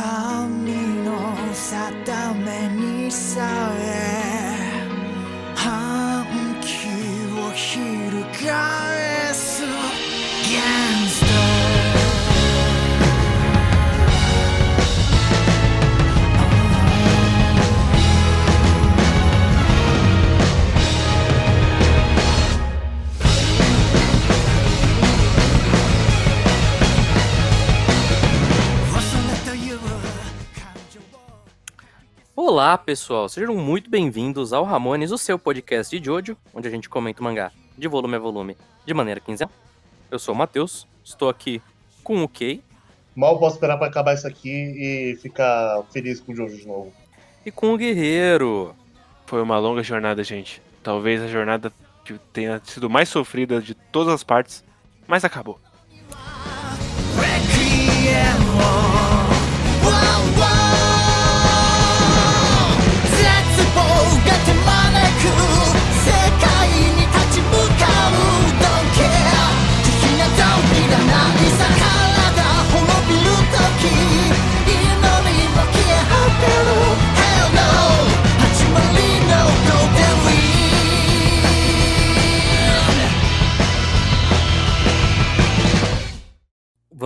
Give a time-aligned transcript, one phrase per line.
[0.00, 4.56] 神の定めにさえ
[5.54, 8.89] 反旗を翻
[32.60, 36.90] Olá, pessoal, sejam muito bem-vindos ao Ramones, o seu podcast de Jojo, onde a gente
[36.90, 39.50] comenta o mangá de volume a volume de maneira quinzenal.
[40.10, 41.62] Eu sou o Matheus, estou aqui
[42.04, 42.62] com o Kei
[43.16, 46.92] Mal posso esperar pra acabar isso aqui e ficar feliz com o Jojo de novo.
[47.46, 48.76] e com o Guerreiro.
[49.24, 50.60] Foi uma longa jornada, gente.
[50.82, 51.72] Talvez a jornada
[52.04, 54.62] que tenha sido mais sofrida de todas as partes,
[55.08, 55.58] mas acabou.
[58.10, 58.89] レ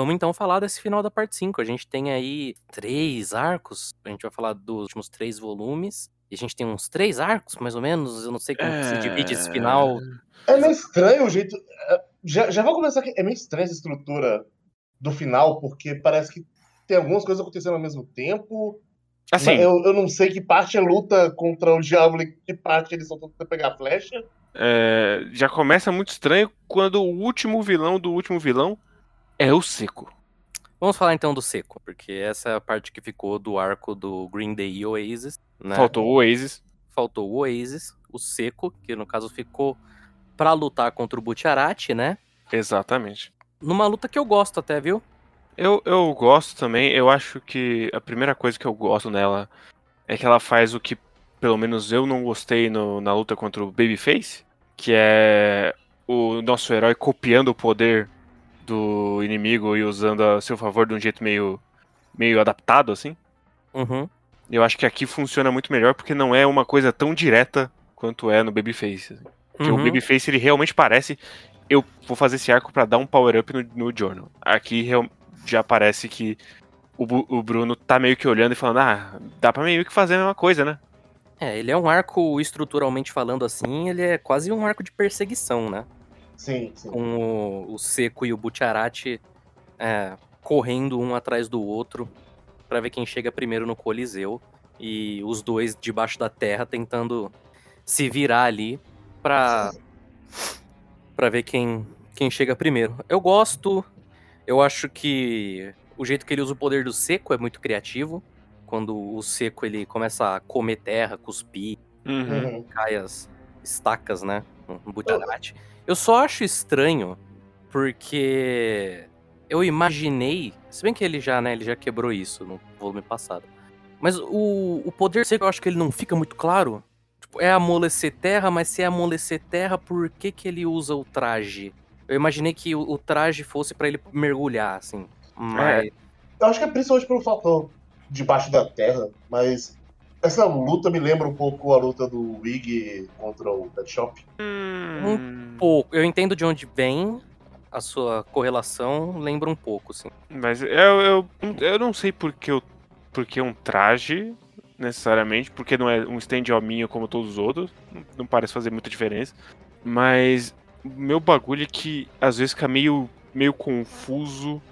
[0.04, 1.60] Vamos então falar desse final da parte 5.
[1.60, 3.94] A gente tem aí três arcos.
[4.04, 6.10] A gente vai falar dos últimos três volumes.
[6.34, 8.24] E a gente tem uns três arcos, mais ou menos.
[8.24, 9.98] Eu não sei como que se divide esse final.
[10.46, 11.56] É meio estranho o jeito.
[11.90, 13.12] é, Já, já vou começar aqui.
[13.16, 14.44] É meio estranha essa estrutura
[15.00, 16.44] do final, porque parece que
[16.86, 18.80] tem algumas coisas acontecendo ao mesmo tempo.
[19.32, 22.94] Assim, Eu, eu não sei que parte é luta contra o diabo e que parte
[22.94, 24.22] eles estão tentando pegar a flecha.
[24.54, 28.76] é, já começa muito estranho quando o último vilão do último vilão
[29.38, 30.12] é o Seco.
[30.80, 34.28] Vamos falar então do seco, porque essa é a parte que ficou do arco do
[34.28, 35.38] Green Day e Oasis.
[35.62, 35.74] Né?
[35.76, 36.62] Faltou o Oasis.
[36.94, 39.76] Faltou o Oasis, o seco, que no caso ficou
[40.36, 42.18] pra lutar contra o Butcherati, né?
[42.52, 43.32] Exatamente.
[43.60, 45.02] Numa luta que eu gosto até, viu?
[45.56, 46.90] Eu, eu gosto também.
[46.92, 49.48] Eu acho que a primeira coisa que eu gosto nela
[50.06, 50.98] é que ela faz o que,
[51.40, 54.44] pelo menos, eu não gostei no- na luta contra o Babyface,
[54.76, 55.74] que é
[56.06, 58.08] o nosso herói copiando o poder
[58.66, 61.60] do inimigo e usando a seu favor de um jeito meio,
[62.16, 63.16] meio adaptado, assim.
[63.72, 64.08] Uhum.
[64.50, 68.30] Eu acho que aqui funciona muito melhor porque não é uma coisa tão direta quanto
[68.30, 69.14] é no Babyface.
[69.14, 69.24] assim.
[69.56, 69.84] Porque o Uhum.
[69.84, 71.18] Babyface ele realmente parece.
[71.68, 74.28] Eu vou fazer esse arco pra dar um power up no, no Journal.
[74.40, 74.88] Aqui
[75.46, 76.36] já parece que
[76.98, 80.14] o, o Bruno tá meio que olhando e falando: ah, dá pra meio que fazer
[80.14, 80.78] a mesma coisa, né?
[81.40, 85.68] É, ele é um arco, estruturalmente falando assim, ele é quase um arco de perseguição,
[85.68, 85.84] né?
[86.36, 86.90] Sim, sim.
[86.90, 89.20] Com o, o Seco e o Butcherati
[89.78, 92.08] é, correndo um atrás do outro
[92.68, 94.40] pra ver quem chega primeiro no Coliseu.
[94.78, 97.30] E os dois debaixo da terra tentando
[97.84, 98.80] se virar ali
[99.22, 99.70] pra,
[101.14, 102.96] pra ver quem, quem chega primeiro.
[103.08, 103.84] Eu gosto,
[104.46, 108.22] eu acho que o jeito que ele usa o poder do Seco é muito criativo.
[108.66, 112.64] Quando o Seco ele começa a comer terra, cuspir, Uhum.
[112.64, 113.30] cai as
[113.62, 114.44] estacas, né?
[114.84, 115.54] Butcherati.
[115.86, 117.18] Eu só acho estranho
[117.70, 119.06] porque
[119.48, 123.44] eu imaginei, se bem que ele já, né, ele já quebrou isso no volume passado.
[124.00, 126.82] Mas o, o poder seco eu acho que ele não fica muito claro.
[127.20, 131.04] Tipo, é amolecer terra, mas se é amolecer terra, por que que ele usa o
[131.04, 131.72] traje?
[132.06, 135.06] Eu imaginei que o, o traje fosse pra ele mergulhar, assim.
[135.34, 135.90] Mas
[136.40, 137.70] Eu acho que é principalmente pelo fator
[138.10, 139.76] debaixo da terra, mas
[140.24, 144.24] essa luta me lembra um pouco a luta do Wig contra o Pet Shop.
[144.40, 145.18] Hum,
[145.58, 147.20] pouco, eu entendo de onde vem
[147.70, 150.08] a sua correlação, lembra um pouco, assim.
[150.30, 151.26] Mas eu, eu,
[151.60, 152.62] eu não sei porque, eu,
[153.12, 154.32] porque um traje,
[154.78, 157.70] necessariamente, porque não é um stand hominho como todos os outros,
[158.16, 159.34] não- parece fazer muita diferença.
[159.84, 164.62] Mas o meu bagulho é que às vezes fica meio, meio confuso.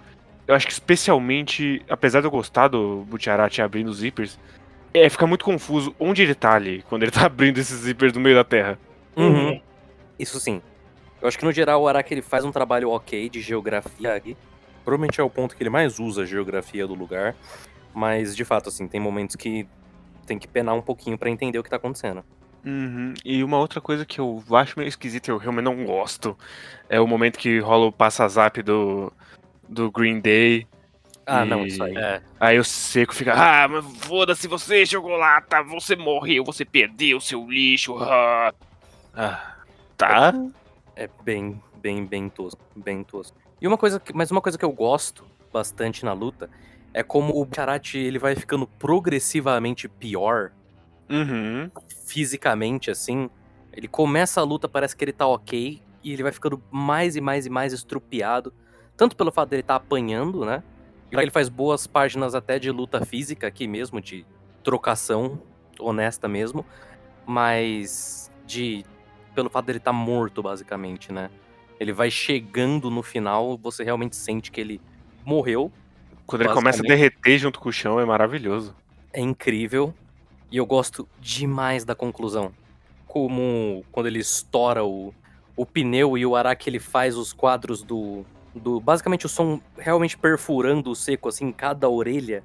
[0.46, 4.38] Eu acho que especialmente, apesar de eu gostar do Butcherati abrindo os zippers,
[4.94, 8.20] é, fica muito confuso onde ele tá ali, quando ele tá abrindo esses zippers no
[8.20, 8.78] meio da terra.
[9.16, 9.60] Uhum.
[10.18, 10.60] Isso sim.
[11.20, 14.36] Eu acho que no geral o Araki ele faz um trabalho ok de geografia aqui.
[14.84, 17.36] Provavelmente é o ponto que ele mais usa a geografia do lugar.
[17.94, 19.66] Mas, de fato, assim, tem momentos que
[20.26, 22.24] tem que penar um pouquinho pra entender o que tá acontecendo.
[22.64, 23.14] Uhum.
[23.24, 26.36] E uma outra coisa que eu acho meio esquisita e eu realmente não gosto
[26.88, 29.12] é o momento que rola o passa-zap do,
[29.68, 30.66] do Green Day.
[31.26, 31.96] Ah, E- não, isso aí.
[31.96, 32.20] É.
[32.40, 37.96] Aí o seco fica, ah, mas foda-se você, chocolata, você morreu, você perdeu seu lixo.
[37.98, 38.52] Ah,
[39.14, 39.56] Ah,
[39.96, 40.32] tá.
[40.96, 42.60] É bem, bem, bem tosco.
[42.74, 43.36] Bem tosco.
[43.60, 46.50] E uma coisa que, mas uma coisa que eu gosto bastante na luta
[46.94, 50.50] é como o Bacharach ele vai ficando progressivamente pior
[51.10, 51.70] Uhum.
[52.06, 53.28] fisicamente, assim.
[53.72, 57.20] Ele começa a luta, parece que ele tá ok, e ele vai ficando mais e
[57.20, 58.52] mais e mais estrupiado.
[58.96, 60.62] Tanto pelo fato dele estar apanhando, né?
[61.20, 64.24] Ele faz boas páginas até de luta física aqui mesmo, de
[64.62, 65.38] trocação
[65.78, 66.64] honesta mesmo.
[67.26, 68.84] Mas de.
[69.34, 71.30] pelo fato dele estar morto, basicamente, né?
[71.78, 74.80] Ele vai chegando no final, você realmente sente que ele
[75.24, 75.70] morreu.
[76.26, 78.74] Quando ele começa a derreter junto com o chão, é maravilhoso.
[79.12, 79.92] É incrível.
[80.50, 82.52] E eu gosto demais da conclusão.
[83.06, 85.12] Como quando ele estoura o,
[85.56, 88.80] o pneu e o Araki ele faz os quadros do, do.
[88.80, 92.42] Basicamente o som realmente perfurando o seco, assim, em cada orelha.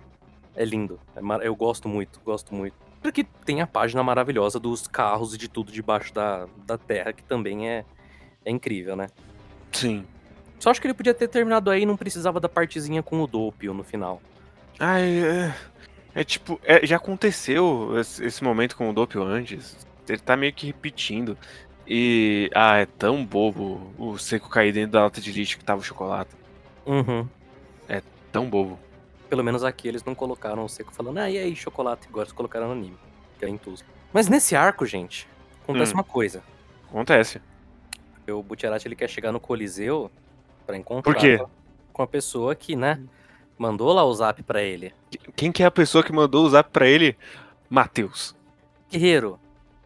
[0.56, 1.00] É lindo.
[1.16, 2.76] É mar- eu gosto muito, gosto muito.
[3.02, 7.24] Porque tem a página maravilhosa dos carros e de tudo debaixo da, da terra, que
[7.24, 7.86] também é,
[8.44, 9.08] é incrível, né?
[9.72, 10.06] Sim.
[10.60, 13.28] Só acho que ele podia ter terminado aí e não precisava da partezinha com o
[13.28, 14.20] Doppio no final.
[14.80, 15.56] Ai, é,
[16.16, 19.78] é tipo, é, já aconteceu esse, esse momento com o Doppio antes.
[20.10, 21.38] Ele tá meio que repetindo.
[21.88, 22.50] E.
[22.54, 25.84] Ah, é tão bobo o seco cair dentro da lata de lixo que tava o
[25.84, 26.32] chocolate.
[26.86, 27.28] Uhum.
[28.32, 28.78] Tão bobo.
[29.30, 32.08] Pelo menos aqui eles não colocaram o seco falando, ah, e aí, chocolate?
[32.10, 32.98] Agora eles colocaram no anime.
[33.40, 33.84] Que é intuso.
[34.14, 35.28] Mas nesse arco, gente,
[35.64, 35.98] acontece Hum.
[35.98, 36.44] uma coisa.
[36.90, 37.42] Acontece.
[38.30, 40.12] O Butcherati ele quer chegar no Coliseu
[40.66, 41.40] pra encontrar Por quê?
[41.94, 43.02] com a pessoa que, né,
[43.58, 44.94] mandou lá o zap pra ele.
[45.36, 47.18] Quem que é a pessoa que mandou o zap pra ele?
[47.70, 48.36] Matheus.
[48.92, 49.40] Guerreiro,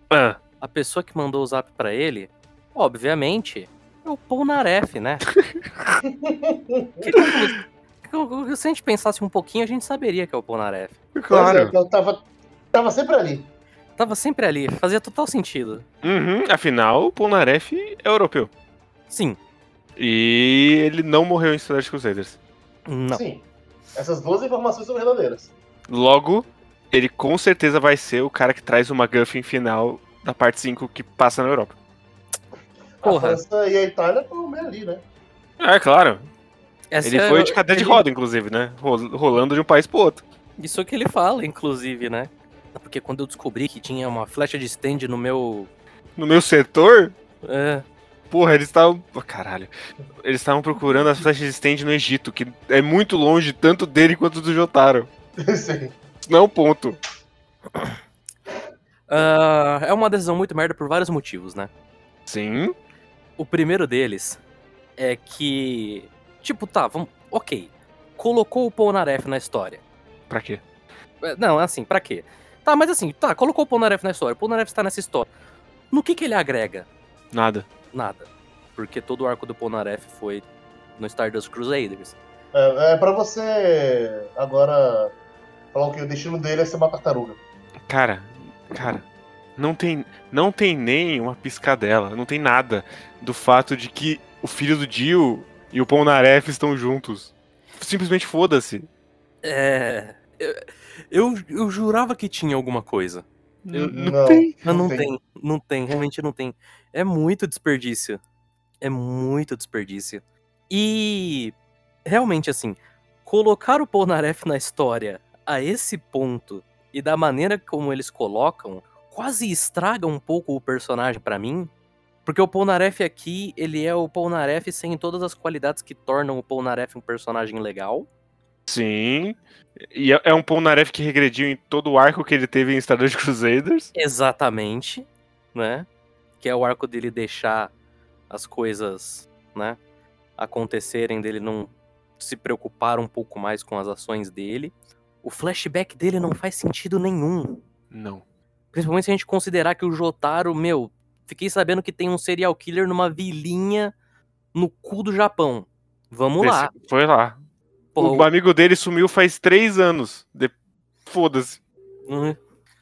[0.09, 2.30] Ah, a pessoa que mandou o zap pra ele,
[2.75, 3.68] obviamente,
[4.06, 5.18] é o Polnareff, né?
[7.02, 10.94] que, que- se a gente pensasse um pouquinho, a gente saberia que é o Polnareff.
[11.24, 11.60] claro.
[11.69, 12.22] Pois é, eu tava,
[12.72, 13.46] tava sempre ali.
[13.96, 15.84] Tava sempre ali, fazia total sentido.
[16.04, 18.50] Uhum, afinal, o Polnareff é europeu.
[19.07, 19.36] Sim,
[19.98, 22.40] E ele não morreu em Cidade Crusaders.
[22.88, 23.18] não.
[23.18, 23.42] Sim.
[23.96, 25.52] Essas duas informações são verdadeiras.
[25.90, 26.46] Logo,
[26.94, 30.88] ele com certeza vai ser o cara que traz uma MacGuffin final da parte 5
[30.88, 31.75] que passa na Europa.
[33.01, 33.29] Porra.
[33.33, 34.97] A França e a Itália estão meio ali, né?
[35.59, 36.19] É, claro.
[36.89, 38.71] Essa ele é- foi de cadeira de roda, inclusive, né?
[38.79, 40.25] Ro- Rolando de um país pro outro.
[40.62, 42.29] Isso que ele fala, inclusive, né?
[42.73, 45.68] Porque quando eu descobri que tinha uma flecha de stand no meu.
[46.15, 47.12] No meu setor,
[47.47, 47.81] É,
[48.29, 49.03] porra, eles estavam.
[49.15, 49.68] Oh, caralho.
[50.23, 54.15] Eles estavam procurando as flechas de stand no Egito, que é muito longe tanto dele
[54.15, 55.07] quanto do Jotaro.
[55.57, 55.89] Sim.
[56.19, 56.95] Isso não é um ponto.
[59.12, 61.69] Ah, é uma decisão muito merda por vários motivos, né?
[62.25, 62.74] Sim.
[63.38, 64.40] O primeiro deles
[64.96, 66.08] é que.
[66.42, 67.10] Tipo, tá, vamos.
[67.30, 67.69] Ok.
[68.16, 69.80] Colocou o Polnareff na história.
[70.30, 70.60] Pra quê?
[71.22, 72.24] É, Não, assim, pra quê?
[72.63, 74.34] Tá, mas assim, tá, colocou o Polnareff na história.
[74.34, 75.31] O Polnareff está nessa história.
[75.92, 76.88] No que que ele agrega?
[77.34, 77.66] Nada.
[77.94, 78.25] Nada.
[78.75, 80.42] Porque todo o arco do Polnareff foi
[81.00, 82.16] no Stardust Crusaders.
[82.54, 85.12] É, é pra você agora
[85.74, 87.34] falar o que o destino dele é ser uma tartaruga.
[87.88, 88.22] Cara,
[88.73, 89.03] cara,
[89.57, 92.83] não tem, não tem nem uma piscadela, não tem nada
[93.21, 97.33] do fato de que o filho do Dio e o Polnareff estão juntos.
[97.79, 98.83] Simplesmente foda-se.
[99.44, 100.15] É.
[100.39, 100.53] Eu,
[101.12, 103.25] eu, eu jurava que tinha alguma coisa.
[103.63, 104.56] N- Não, Não tem.
[104.63, 104.97] Mas não tem.
[104.97, 105.19] tem.
[105.44, 106.53] não tem, realmente não tem.
[106.94, 108.19] É muito desperdício.
[108.79, 110.21] É muito desperdício.
[110.69, 111.53] E
[112.06, 112.75] realmente assim,
[113.23, 116.63] colocar o Polnareff na história a esse ponto
[116.94, 121.69] e da maneira como eles colocam, quase estraga um pouco o personagem pra mim.
[122.24, 126.44] Porque o Polnareff aqui, ele é o Polnareff sem todas as qualidades que tornam o
[126.44, 128.07] Polnareff um personagem legal.
[128.68, 129.36] Sim.
[129.94, 132.78] E é é um Polnareff que regrediu em todo o arco que ele teve em
[132.78, 133.92] Stardust Crusaders.
[133.95, 135.06] Exatamente,
[135.54, 135.86] né?
[136.40, 137.71] Que é o arco dele deixar
[138.30, 139.78] as coisas, né,
[140.38, 141.68] acontecerem, dele não
[142.18, 144.71] se preocupar um pouco mais com as ações dele.
[145.23, 147.61] O flashback dele não faz sentido nenhum.
[147.90, 148.23] Não.
[148.71, 150.92] Principalmente se a gente considerar que o Jotaro, meu,
[151.28, 153.94] fiquei sabendo que tem um serial killer numa vilinha
[154.54, 155.66] no cu do Japão.
[156.09, 156.69] Vamos lá.
[156.75, 157.37] Esse- Foi lá.
[157.94, 160.25] Porra, o amigo dele sumiu faz três anos.
[160.33, 160.49] De-
[161.06, 161.59] Foda-se.
[162.07, 162.35] Uhum.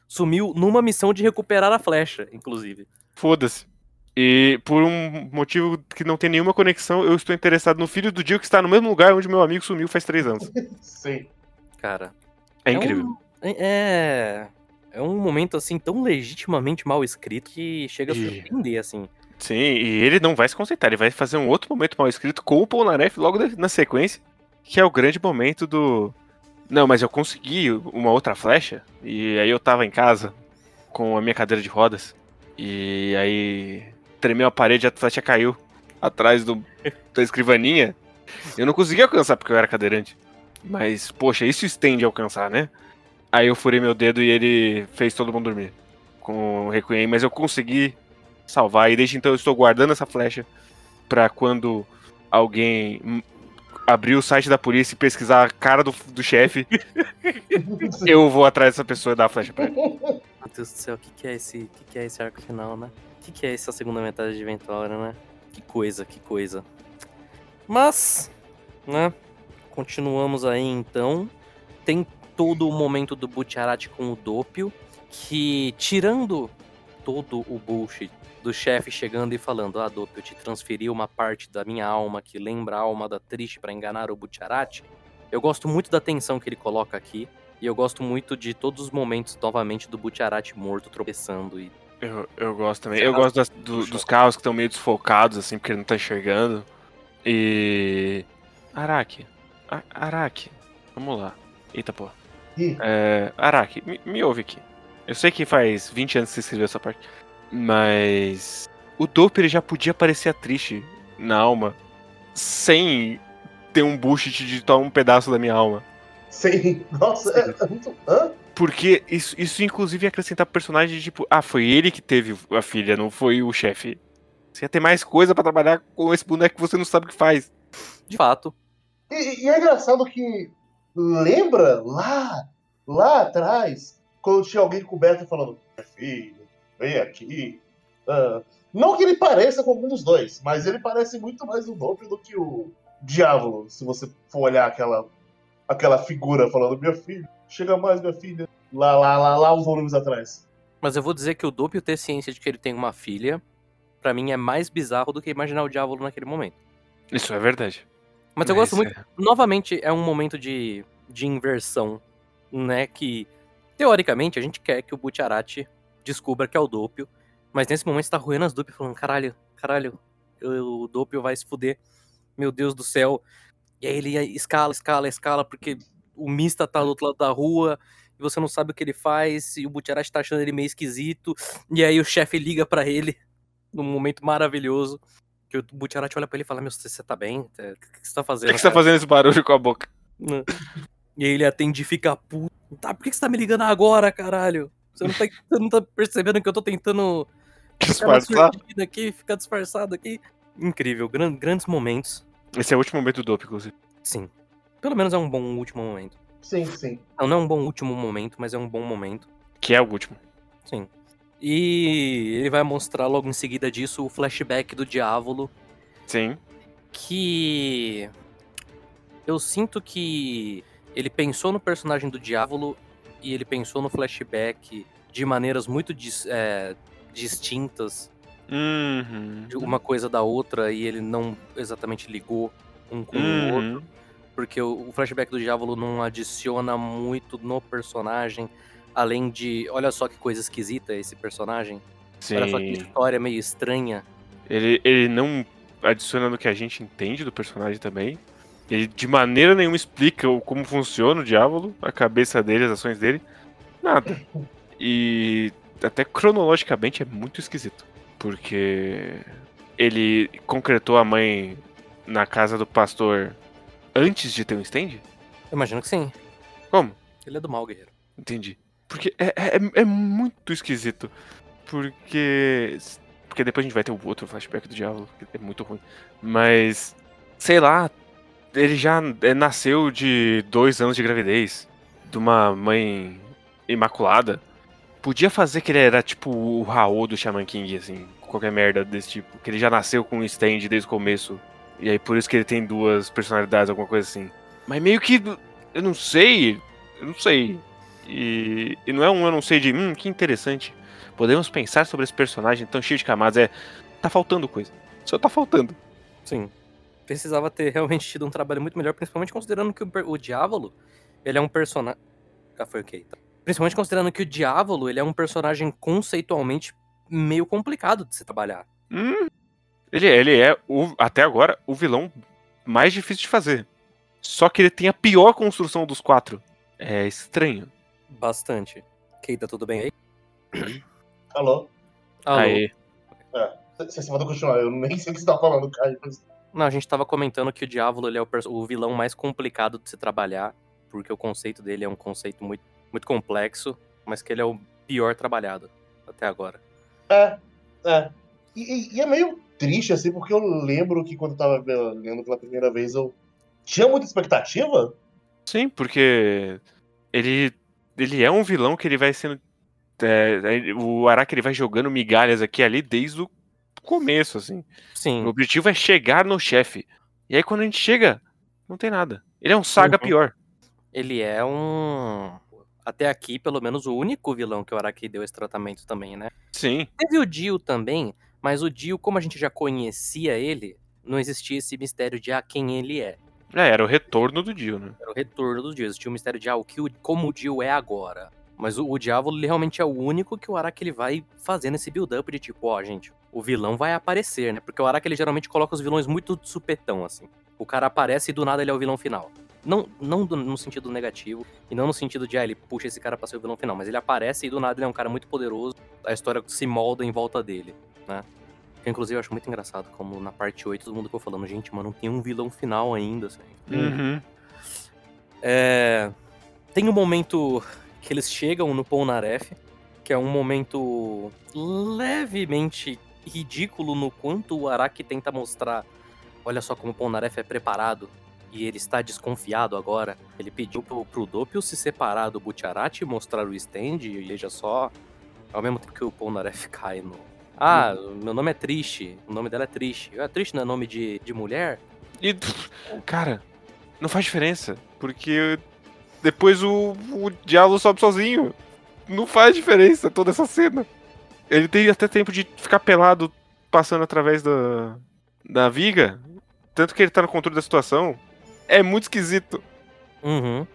[0.08, 2.88] Sumiu numa missão de recuperar a flecha, inclusive.
[3.14, 3.68] Foda-se.
[4.16, 8.24] E por um motivo que não tem nenhuma conexão, eu estou interessado no filho do
[8.24, 10.52] Dio que está no mesmo lugar onde meu amigo sumiu faz três anos.
[10.82, 11.28] Sim.
[11.78, 12.14] Cara,
[12.74, 13.18] É um- incrível.
[13.42, 14.48] é.
[14.92, 19.08] É um momento assim tão legitimamente mal escrito que chega a E- surpreender, assim.
[19.38, 22.44] Sim, e ele não vai se concentrar, ele vai fazer um outro momento mal escrito
[22.44, 24.20] com o Polnareff logo na sequência,
[24.64, 26.14] que é o grande momento do.
[26.70, 30.34] Não, mas eu consegui uma outra flecha, e aí eu tava em casa
[30.92, 32.14] com a minha cadeira de rodas,
[32.58, 33.84] e aí
[34.20, 35.56] tremeu a parede e a flecha caiu
[36.02, 36.62] atrás do,
[37.14, 37.96] da escrivaninha.
[38.58, 40.18] Eu não consegui alcançar porque eu era cadeirante.
[40.64, 42.70] Mas, poxa, isso estende a alcançar, né?
[43.32, 45.72] Aí eu furei meu dedo e ele fez todo mundo dormir.
[46.20, 47.96] Com o Requiem, mas eu consegui
[48.46, 48.92] salvar.
[48.92, 50.46] E desde então eu estou guardando essa flecha
[51.08, 51.86] pra quando
[52.30, 53.24] alguém
[53.88, 56.68] abrir o site da polícia e pesquisar a cara do, do chefe,
[58.06, 59.76] eu vou atrás dessa pessoa e dar a flecha pra ele.
[59.76, 60.22] Meu
[60.56, 61.58] Deus do céu, o que, que é esse.
[61.58, 62.90] O que, que é esse arco final, né?
[63.20, 65.16] O que, que é essa segunda metade de Ventura, né?
[65.52, 66.64] Que coisa, que coisa.
[67.68, 68.30] Mas,
[68.86, 69.14] né?
[69.72, 71.30] Continuamos aí então.
[71.86, 74.72] Tem todo o momento do Butcharat com o Dopio,
[75.10, 76.50] que tirando
[77.04, 78.12] todo o bullshit
[78.44, 82.22] do chefe chegando e falando: Ah, Dopio, eu te transferi uma parte da minha alma
[82.22, 84.82] que lembra a alma da Triste para enganar o Butcharat.
[85.32, 87.28] Eu gosto muito da tensão que ele coloca aqui.
[87.62, 92.28] E eu gosto muito de todos os momentos, novamente, do Butcharat morto, tropeçando e Eu,
[92.38, 93.02] eu gosto também.
[93.02, 95.96] Eu gosto das- do- dos carros que estão meio desfocados, assim, porque ele não tá
[95.96, 96.64] enxergando.
[97.26, 98.24] E.
[98.74, 99.26] Araki.
[99.70, 100.52] A- Araki.
[100.96, 101.34] Vamos lá.
[101.74, 102.12] Eita porra.
[102.58, 104.58] Ih, É, Araki, me, me ouve aqui.
[105.08, 107.00] Eu sei que faz 20 anos que você escreveu essa parte.
[107.52, 108.70] Mas.
[108.98, 110.84] O Dope ele já podia parecer triste
[111.18, 111.74] na alma.
[112.34, 113.20] Sem
[113.74, 115.84] ter um bullshit de tomar um pedaço da minha alma.
[116.30, 116.86] Sim.
[116.92, 117.96] Nossa, é, é muito.
[118.08, 118.32] Hã?
[118.54, 122.36] Porque isso, isso inclusive ia acrescentar pro personagem de tipo, ah, foi ele que teve
[122.52, 123.98] a filha, não foi o chefe.
[124.52, 127.10] Você ia ter mais coisa pra trabalhar com esse boneco que você não sabe o
[127.10, 127.50] que faz.
[128.08, 128.54] De fato.
[129.10, 130.52] E, e é engraçado que
[130.96, 132.48] lembra lá,
[132.88, 136.42] lá atrás, quando tinha alguém coberto falando, "Minha filha,
[136.78, 137.62] vem aqui.
[138.08, 138.42] Ah,
[138.74, 142.08] não que ele pareça com algum dos dois, mas ele parece muito mais o Dope
[142.08, 145.06] do que o Diabo, se você for olhar aquela,
[145.68, 148.48] aquela figura falando, minha filha, chega mais, minha filha.
[148.72, 150.48] Lá, lá, lá, lá, uns volumes atrás.
[150.80, 153.42] Mas eu vou dizer que o Doppio ter ciência de que ele tem uma filha,
[154.02, 156.56] pra mim é mais bizarro do que imaginar o Diávolo naquele momento.
[157.12, 157.88] Isso é verdade.
[158.40, 158.92] Mas eu gosto muito.
[158.98, 162.02] é- Novamente, é um momento de, de inversão,
[162.52, 162.88] né?
[162.88, 163.28] Que,
[163.78, 165.68] teoricamente, a gente quer que o Butcharat
[166.04, 167.08] descubra que é o Doppio,
[167.54, 170.00] mas nesse momento você tá roendo as Doppio falando: caralho, caralho,
[170.42, 171.78] o Doppio vai se fuder,
[172.38, 173.22] meu Deus do céu.
[173.82, 175.78] E aí ele escala, escala, escala, porque
[176.16, 177.80] o Mista tá do outro lado da rua
[178.20, 180.66] e você não sabe o que ele faz, e o Butcharat tá achando ele meio
[180.66, 181.34] esquisito,
[181.72, 183.18] e aí o chefe liga pra ele
[183.72, 185.00] num momento maravilhoso.
[185.50, 187.40] Que o Butcharat olha pra ele e fala: Meu, você você tá bem?
[187.40, 188.48] O que que você tá Por fazendo?
[188.50, 189.88] que que você tá cara?" fazendo esse barulho com a boca?
[190.20, 190.44] Né?
[191.18, 192.52] E aí ele atende e fica puto.
[192.80, 194.72] Tá, por que que você tá me ligando agora, caralho?
[194.94, 197.28] Você não tá, você não tá percebendo que eu tô tentando
[197.82, 198.54] ficar Disfarçar?
[198.54, 200.20] surdina aqui, ficar disfarçado aqui?
[200.58, 202.26] Incrível, gran- grandes momentos.
[202.56, 203.76] Esse é o último momento do Dope, inclusive.
[204.04, 204.30] Sim.
[204.82, 206.18] Pelo menos é um bom último momento.
[206.42, 207.00] Sim, sim.
[207.20, 209.28] Não, não é um bom último momento, mas é um bom momento.
[209.60, 210.16] Que é o último.
[210.66, 210.88] Sim.
[211.42, 215.50] E ele vai mostrar logo em seguida disso o flashback do Diávolo,
[216.06, 216.38] Sim.
[216.92, 218.10] que
[219.26, 220.64] eu sinto que
[220.96, 222.76] ele pensou no personagem do Diávolo
[223.22, 226.76] e ele pensou no flashback de maneiras muito dis- é,
[227.14, 228.12] distintas,
[228.52, 229.46] Uhum.
[229.48, 232.52] de uma coisa da outra, e ele não exatamente ligou
[232.92, 233.82] um com o outro, Uhum.
[234.36, 238.50] porque o o flashback do Diávolo não adiciona muito no personagem,
[239.00, 241.82] além de, olha só que coisa esquisita esse personagem,
[242.34, 242.82] olha só que Sim.
[242.82, 244.04] história meio estranha.
[244.50, 245.46] Ele, ele não
[245.82, 248.20] adiciona no que a gente entende do personagem também.
[248.70, 253.22] Ele de maneira nenhuma explica como funciona o diabo, a cabeça dele, as ações dele.
[253.82, 254.22] Nada.
[254.78, 257.86] E até cronologicamente é muito esquisito.
[258.18, 259.14] Porque
[259.78, 261.58] ele concretou a mãe
[262.06, 263.34] na casa do pastor
[263.96, 265.00] antes de ter um stand?
[265.50, 266.12] Eu imagino que sim,
[266.70, 266.94] Como?
[267.26, 267.92] ele é do mal, guerreiro.
[268.18, 268.58] Entendi.
[268.90, 271.10] Porque é, é, é muito esquisito.
[271.68, 272.78] Porque.
[273.30, 275.80] Porque depois a gente vai ter o outro flashback do diabo, que é muito ruim.
[276.22, 276.96] Mas.
[277.38, 277.90] Sei lá.
[278.54, 281.70] Ele já é, nasceu de dois anos de gravidez.
[282.10, 283.22] De uma mãe
[283.68, 284.42] imaculada.
[285.04, 288.08] Podia fazer que ele era tipo o Raul do Shaman King, assim.
[288.22, 289.38] Qualquer merda desse tipo.
[289.38, 291.40] Que ele já nasceu com um stand desde o começo.
[291.80, 294.32] E aí por isso que ele tem duas personalidades, alguma coisa assim.
[294.66, 295.22] Mas meio que.
[295.76, 296.60] Eu não sei.
[297.00, 297.60] Eu não sei.
[298.10, 300.74] E, e não é um eu não sei de, hum, que interessante.
[301.16, 303.38] Podemos pensar sobre esse personagem tão cheio de camadas.
[303.38, 303.50] É,
[304.02, 304.72] tá faltando coisa.
[305.06, 305.76] Só tá faltando.
[306.26, 306.50] Sim.
[307.06, 310.74] Precisava ter realmente tido um trabalho muito melhor, principalmente considerando que o, o Diávolo,
[311.24, 312.00] ele é um personagem...
[312.58, 313.06] Ah, foi ok.
[313.10, 313.18] Tá.
[313.46, 316.74] Principalmente considerando que o Diávolo, ele é um personagem conceitualmente
[317.10, 318.66] meio complicado de se trabalhar.
[318.92, 319.28] Hum,
[319.92, 322.12] ele, ele é, o, até agora, o vilão
[322.66, 323.68] mais difícil de fazer.
[324.22, 326.42] Só que ele tem a pior construção dos quatro.
[326.78, 327.72] É estranho.
[328.10, 328.84] Bastante.
[329.22, 329.92] Keita, tudo bem aí?
[331.36, 331.68] Alô?
[332.26, 332.40] Alô?
[332.40, 332.72] Aí,
[333.78, 335.98] Você você mandou continuar, eu nem sei o que você tá falando, Caio.
[336.04, 339.14] mas- Não, a gente tava comentando que o Diávolo ele é o, o vilão mais
[339.14, 340.54] complicado de se trabalhar,
[340.90, 344.60] porque o conceito dele é um conceito muito, muito complexo, mas que ele é o
[344.88, 345.70] pior trabalhado
[346.08, 346.60] até agora.
[347.10, 347.38] É,
[347.86, 348.10] é.
[348.56, 351.64] E, e- e é meio triste, assim, porque eu lembro que quando eu tava
[351.94, 353.14] lendo pela primeira vez, eu
[353.64, 354.94] tinha muita expectativa.
[355.46, 356.60] Sim, porque
[357.14, 357.54] ele,
[358.00, 359.40] ele é um vilão que ele vai sendo.
[360.02, 363.30] é, ele- o Araki ele vai jogando migalhas aqui ali desde o
[363.84, 364.60] começo, assim.
[364.60, 366.88] O Sim, objetivo é chegar no chefe.
[367.30, 368.22] E aí quando a gente chega,
[368.68, 369.22] não tem nada.
[369.42, 370.08] Ele é um saga Uhum.
[370.08, 370.34] pior.
[370.94, 372.32] ele é um.
[372.86, 376.30] Até aqui, pelo menos, o único vilão que o Araki deu esse tratamento também, né?
[376.52, 376.88] Sim.
[376.98, 381.58] Teve o Dio também, mas o Dio, como a gente já conhecia ele, não existia
[381.60, 383.18] esse mistério de ah, quem ele é.
[383.54, 384.92] É, era o retorno do Dio, né?
[385.02, 385.86] Era o retorno do Dio.
[385.86, 388.30] Existia o mistério de ah, o que como o Dio é agora.
[388.58, 391.90] Mas o, o ele realmente é o único que o Araki ele vai fazendo esse
[391.90, 394.60] build-up de tipo, ó, gente, o vilão vai aparecer, né?
[394.60, 397.30] Porque o Araki ele geralmente coloca os vilões muito de supetão, assim.
[397.58, 399.32] O cara aparece e do nada ele é o vilão final.
[399.66, 403.00] Não, não do- no sentido negativo, e não no sentido de, ah, ele puxa esse
[403.00, 404.94] cara pra ser o vilão final, mas ele aparece e do nada ele é um
[404.94, 405.76] cara muito poderoso,
[406.06, 407.74] a história se molda em volta dele,
[408.08, 408.24] né?
[408.90, 411.74] Que, inclusive eu acho muito engraçado como na parte 8 todo mundo ficou falando, gente,
[411.74, 413.42] mano, não tem um vilão final ainda, assim.
[413.70, 414.22] Uhum.
[415.42, 416.12] É,
[416.74, 417.64] Tem um momento
[418.02, 419.56] que eles chegam no Polnareff,
[420.04, 425.86] que é um momento levemente ridículo no quanto o Araki tenta mostrar.
[426.44, 428.10] Olha só como o Polnareff é preparado
[428.52, 430.18] e ele está desconfiado agora.
[430.40, 434.50] Ele pediu pro, pro Doppio se separar do Butcherati e mostrar o stand, e veja
[434.50, 434.92] só.
[435.54, 437.30] Ao mesmo tempo que o Polnareff cai no.
[437.60, 439.18] Ah, meu nome é Triste.
[439.28, 440.12] O nome dela é Triste.
[440.18, 441.78] Ah, Triste não é nome de, de mulher?
[442.22, 442.34] E,
[443.06, 443.42] cara,
[444.00, 444.78] não faz diferença.
[444.98, 445.60] Porque
[446.24, 448.54] depois o, o diabo sobe sozinho.
[449.08, 450.86] Não faz diferença toda essa cena.
[451.50, 453.32] Ele tem até tempo de ficar pelado
[453.70, 454.96] passando através da,
[455.44, 456.18] da viga.
[456.74, 458.18] Tanto que ele tá no controle da situação.
[458.68, 459.62] É muito esquisito.
[460.24, 460.66] Uhum.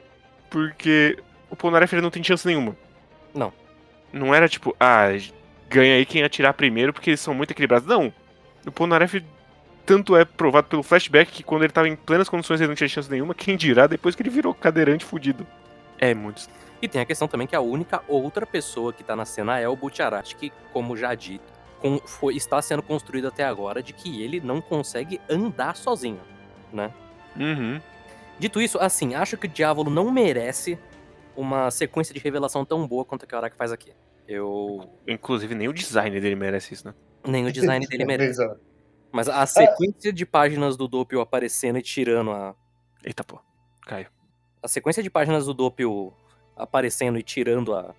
[0.51, 2.77] Porque o Polnareff ele não tem chance nenhuma.
[3.33, 3.53] Não.
[4.13, 5.07] Não era tipo, ah,
[5.75, 7.87] ganha aí quem atirar primeiro porque eles são muito equilibrados.
[7.89, 8.13] Não.
[8.67, 9.23] O Polnareff
[9.85, 12.89] tanto é provado pelo flashback que quando ele tava em plenas condições ele não tinha
[12.89, 13.35] chance nenhuma.
[13.37, 15.47] Quem dirá depois que ele virou cadeirante fudido.
[15.99, 16.47] É muito.
[16.81, 19.69] E tem a questão também que a única outra pessoa que tá na cena é
[19.69, 21.45] o Butcherati, que, como já dito,
[21.81, 26.21] com- foi- está sendo construído até agora de que ele não consegue andar sozinho,
[26.73, 26.91] né?
[27.37, 27.81] Uhum.
[28.39, 30.79] Dito isso, assim, acho que o Diávolo não merece
[31.37, 33.93] uma sequência de revelação tão boa quanto a que o Araki faz aqui.
[34.27, 34.99] Eu...
[35.07, 36.95] Inclusive, nem o design dele merece isso, né?
[37.27, 38.43] Nem o design dele merece.
[39.13, 42.55] Mas a sequência de páginas do Doppio aparecendo e tirando a...
[43.05, 43.39] Eita, pô.
[43.87, 44.09] Caio.
[44.63, 46.13] A sequência de páginas do Doppio
[46.57, 47.95] aparecendo e tirando a,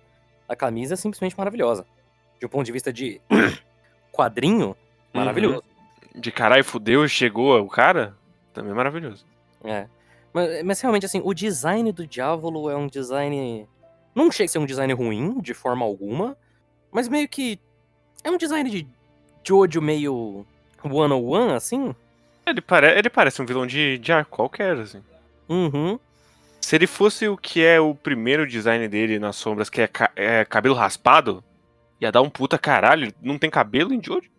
[0.48, 1.86] a camisa é simplesmente maravilhosa.
[2.38, 3.20] De um ponto de vista de
[4.12, 4.76] quadrinho,
[5.12, 5.62] maravilhoso.
[6.14, 8.16] De caralho, fudeu, chegou o cara?
[8.52, 9.24] Também é maravilhoso.
[9.64, 9.86] É.
[10.32, 13.68] Mas, mas realmente, assim, o design do Diávolo é um design.
[14.16, 16.36] Não chega a ser um design ruim, de forma alguma,
[16.90, 17.60] mas meio que.
[18.24, 18.86] É um design de
[19.46, 20.44] Jojo meio
[20.82, 21.94] one-on-one, assim.
[22.46, 22.98] Ele, pare...
[22.98, 25.02] ele parece um vilão de, de arco qualquer, assim.
[25.48, 25.98] Uhum.
[26.60, 30.10] Se ele fosse o que é o primeiro design dele nas sombras, que é, ca-
[30.16, 31.44] é cabelo raspado,
[32.00, 33.04] ia dar um puta caralho.
[33.04, 34.30] Ele Não tem cabelo em Jojo.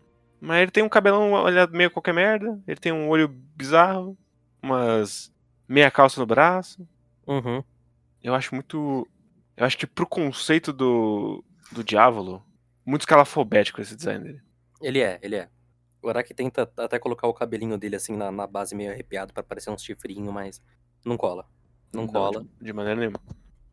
[0.42, 2.60] Mas ele tem um cabelão olha, meio qualquer merda.
[2.68, 4.18] Ele tem um olho bizarro.
[4.62, 5.32] Umas
[5.68, 6.86] meia calça no braço.
[7.26, 7.64] Uhum.
[8.24, 9.08] Eu acho muito.
[9.58, 12.46] Eu acho que pro conceito do, do Diávolo,
[12.86, 14.42] muito escalafobético esse design dele.
[14.80, 15.50] Ele é, ele é.
[16.02, 19.42] O Araki tenta até colocar o cabelinho dele assim na, na base meio arrepiado pra
[19.42, 20.62] parecer um chifrinho, mas
[21.04, 21.46] não cola.
[21.92, 22.44] Não, cola.
[22.44, 23.20] De, de maneira nenhuma.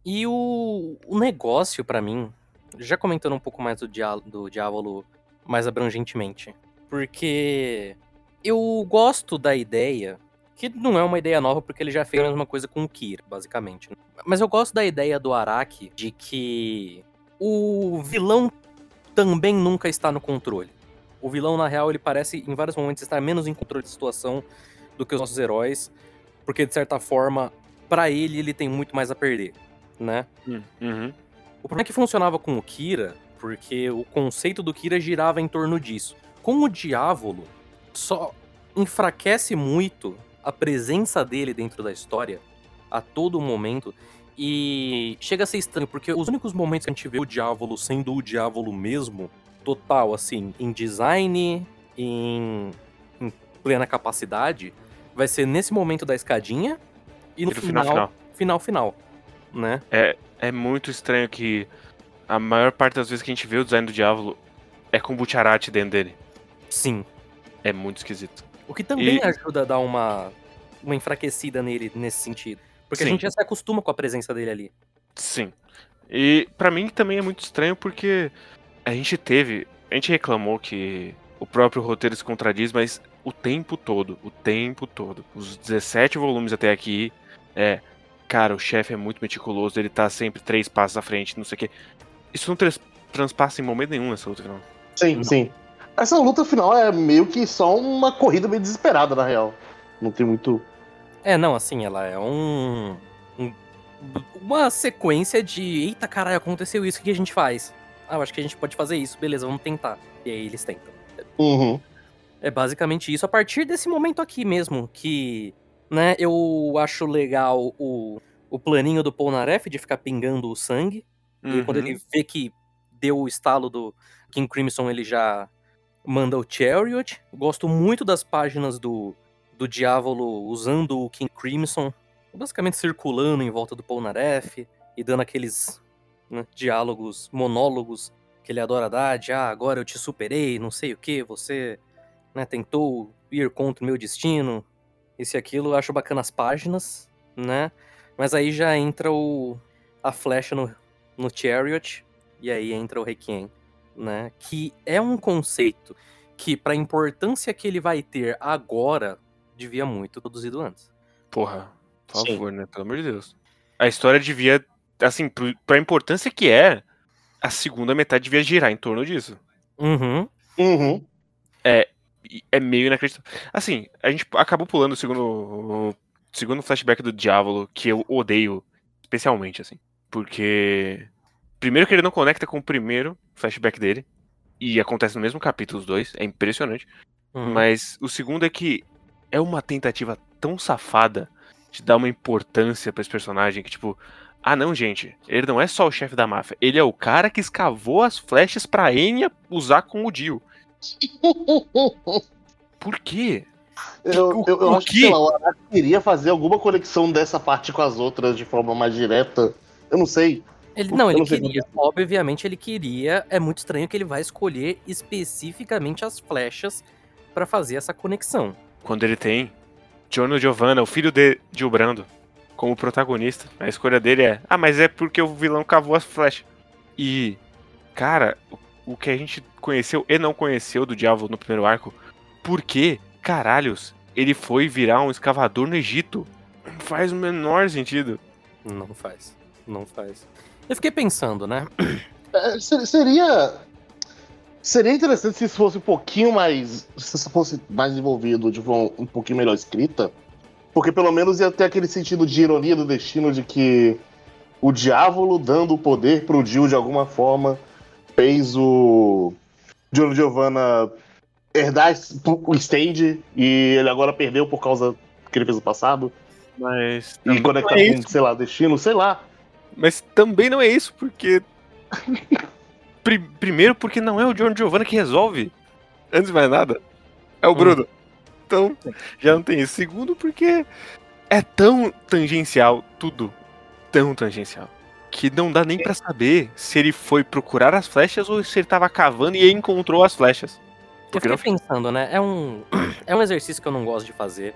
[0.04, 2.32] E o, o negócio, pra mim,
[2.78, 5.04] já comentando um pouco mais do, dia, do Diávolo
[5.46, 6.54] mais abrangentemente,
[6.88, 7.96] porque
[8.42, 10.18] eu gosto da ideia,
[10.56, 12.88] que não é uma ideia nova, porque ele já fez a mesma coisa com o
[12.88, 13.90] Kira, basicamente.
[13.90, 13.96] né?
[14.24, 17.04] Mas eu gosto da ideia do Araki de que
[17.38, 18.50] o vilão
[19.14, 20.70] também nunca está no controle.
[21.20, 24.44] O vilão, na real, ele parece em vários momentos estar menos em controle de situação
[24.96, 25.90] do que os nossos heróis,
[26.44, 27.52] porque de certa forma,
[27.88, 29.52] pra ele, ele tem muito mais a perder,
[29.98, 30.26] né?
[30.46, 31.12] Uhum.
[31.62, 35.48] O problema é que funcionava com o Kira, porque o conceito do Kira girava em
[35.48, 36.14] torno disso.
[36.42, 37.44] Com o Diávolo,
[37.92, 38.32] só
[38.76, 42.40] enfraquece muito a presença dele dentro da história
[42.90, 43.94] a todo momento.
[44.36, 47.78] E chega a ser estranho, porque os únicos momentos que a gente vê o Diávolo
[47.78, 49.30] sendo o Diávolo mesmo,
[49.64, 51.64] total, assim, em design,
[51.96, 52.70] em,
[53.20, 54.74] em plena capacidade,
[55.14, 56.78] vai ser nesse momento da escadinha
[57.36, 58.60] e no, E no final, final, final.
[58.60, 58.96] final,
[59.52, 59.80] né?
[60.38, 61.66] É muito estranho que
[62.28, 64.36] a maior parte das vezes que a gente vê o design do Diávolo
[64.90, 66.14] é com o Butcherati dentro dele.
[66.68, 67.04] Sim,
[67.62, 68.44] É muito esquisito.
[68.66, 70.32] O que também E- ajuda a dar uma,
[70.82, 72.60] uma enfraquecida nele nesse sentido.
[72.88, 73.12] Porque a Sim.
[73.12, 74.72] gente já se acostuma com a presença dele ali.
[75.14, 75.52] Sim.
[76.10, 78.30] E pra mim também é muito estranho porque
[78.84, 79.66] a gente teve.
[79.90, 84.86] A gente reclamou que o próprio roteiro se contradiz, mas o tempo todo, o tempo
[84.86, 87.12] todo, os 17 volumes até aqui,
[87.56, 87.80] é.
[88.26, 91.56] Cara, o chefe é muito meticuloso, ele tá sempre três passos à frente, não sei
[91.56, 91.70] o quê.
[92.32, 92.80] Isso não trans-
[93.12, 94.60] transpassa em momento nenhum nessa luta final.
[94.96, 95.24] Sim, Não.
[95.24, 95.50] sim.
[95.96, 99.54] Essa luta final é meio que só uma corrida meio desesperada, na real.
[100.00, 100.60] Não tem muito.
[101.22, 102.96] É, não, assim, ela é um.
[103.38, 103.52] um-
[104.40, 105.62] uma sequência de.
[105.84, 107.72] Eita caralho, aconteceu isso, o que a gente faz?
[108.08, 109.98] Ah, eu acho que a gente pode fazer isso, beleza, vamos tentar.
[110.24, 110.92] E aí eles tentam.
[111.38, 111.80] Uhum.
[112.42, 113.24] É basicamente isso.
[113.24, 115.54] A partir desse momento aqui mesmo, que,
[115.90, 121.04] né, eu acho legal o, o planinho do Polnareff de ficar pingando o sangue.
[121.42, 121.86] E quando Uhum.
[121.86, 122.52] ele vê que
[122.92, 123.94] deu o estalo do
[124.30, 125.48] King Crimson, ele já
[126.06, 127.20] manda o Chariot.
[127.32, 129.14] Gosto muito das páginas do,
[129.56, 131.92] do Diávolo usando o King Crimson,
[132.34, 135.82] basicamente circulando em volta do Polnareff e dando aqueles
[136.30, 138.12] né, diálogos, monólogos
[138.42, 141.78] que ele adora dar, de ah, agora eu te superei, não sei o que, você
[142.34, 144.64] né, tentou ir contra o meu destino,
[145.18, 147.72] isso e aquilo, acho bacana as páginas, né?
[148.18, 149.58] Mas aí já entra o
[150.02, 150.74] a flecha no,
[151.16, 152.04] no Chariot,
[152.42, 153.50] e aí entra o Requiem,
[153.96, 154.32] né?
[154.38, 155.96] Que é um conceito
[156.36, 159.18] que, pra importância que ele vai ter agora,
[159.56, 160.90] devia muito produzido antes.
[161.30, 161.70] Porra,
[162.06, 162.32] por Sim.
[162.32, 162.66] favor, né?
[162.66, 163.36] Pelo amor de Deus.
[163.78, 164.64] A história devia,
[165.00, 165.30] assim,
[165.66, 166.82] pra importância que é,
[167.40, 169.38] a segunda metade devia girar em torno disso.
[169.78, 170.28] Uhum.
[170.58, 171.04] Uhum.
[172.34, 173.30] E é meio inacreditável.
[173.52, 175.94] Assim, a gente acabou pulando o segundo, o
[176.32, 178.64] segundo flashback do Diávolo, que eu odeio
[179.02, 179.78] especialmente, assim.
[180.10, 181.06] Porque.
[181.60, 184.04] Primeiro que ele não conecta com o primeiro flashback dele.
[184.60, 186.12] E acontece no mesmo capítulo, os dois.
[186.16, 186.86] É impressionante.
[187.34, 187.52] uhum.
[187.52, 188.82] Mas o segundo é que
[189.30, 191.28] é uma tentativa tão safada
[191.70, 193.98] de dar uma importância pra esse personagem que, tipo,
[194.42, 197.28] ah não, gente, ele não é só o chefe da máfia, ele é o cara
[197.28, 200.40] que escavou as flechas pra Enya usar com o Dio.
[202.78, 203.44] Por quê?
[204.04, 205.00] Eu, O- eu, eu o acho que, que?
[205.00, 208.74] sei lá, o Araki queria fazer alguma conexão dessa parte com as outras de forma
[208.74, 209.54] mais direta.
[209.90, 210.42] Eu não sei.
[210.76, 211.62] Ele, não, ele queria.
[211.76, 213.24] Obviamente ele queria.
[213.30, 216.82] É muito estranho que ele vai escolher especificamente as flechas
[217.32, 218.56] pra fazer essa conexão.
[218.82, 219.50] Quando ele tem
[220.10, 222.04] Giorno Giovanna, o filho de Gil Brando,
[222.56, 226.44] como protagonista, a escolha dele é, ah, mas é porque o vilão cavou as flechas.
[226.96, 227.36] E,
[227.94, 228.58] cara, o-
[228.92, 231.92] o que a gente conheceu e não conheceu do Diabo no primeiro arco,
[232.42, 236.26] por que, caralhos, ele foi virar um escavador no Egito?
[236.64, 238.20] Não faz o menor sentido.
[238.64, 239.34] Não faz.
[239.66, 240.26] Não faz.
[240.68, 241.66] Eu fiquei pensando, né?
[242.32, 243.54] É, ser- seria.
[244.62, 246.88] Seria interessante se isso fosse um pouquinho mais.
[246.96, 250.10] Se isso fosse mais desenvolvido de forma um pouquinho melhor escrita.
[250.72, 253.98] Porque pelo menos ia ter aquele sentido de ironia do destino de que
[254.60, 257.58] o diávolo dando o poder pro Dio de alguma forma
[258.16, 259.32] fez o
[259.92, 260.90] Giorgio Giovanna
[261.54, 264.94] herdar o stage e ele agora perdeu por causa
[265.30, 266.10] que ele fez no passado.
[266.58, 269.20] Mas E conectar é com, sei lá, destino, sei lá.
[269.76, 271.42] Mas também não é isso, porque.
[273.02, 275.52] Pri- primeiro, porque não é o John Giovanna que resolve.
[276.10, 276.80] Antes de mais nada,
[277.42, 277.86] é o Bruno.
[278.46, 278.76] Então,
[279.18, 279.74] já não tem isso.
[279.74, 280.64] Segundo, porque
[281.28, 283.32] é tão tangencial, tudo
[283.92, 284.68] tão tangencial,
[285.10, 288.66] que não dá nem pra saber se ele foi procurar as flechas ou se ele
[288.66, 290.58] tava cavando e encontrou as flechas.
[291.06, 292.08] Eu Porque fiquei não pensando, né?
[292.10, 292.62] É um,
[293.06, 294.54] é um exercício que eu não gosto de fazer.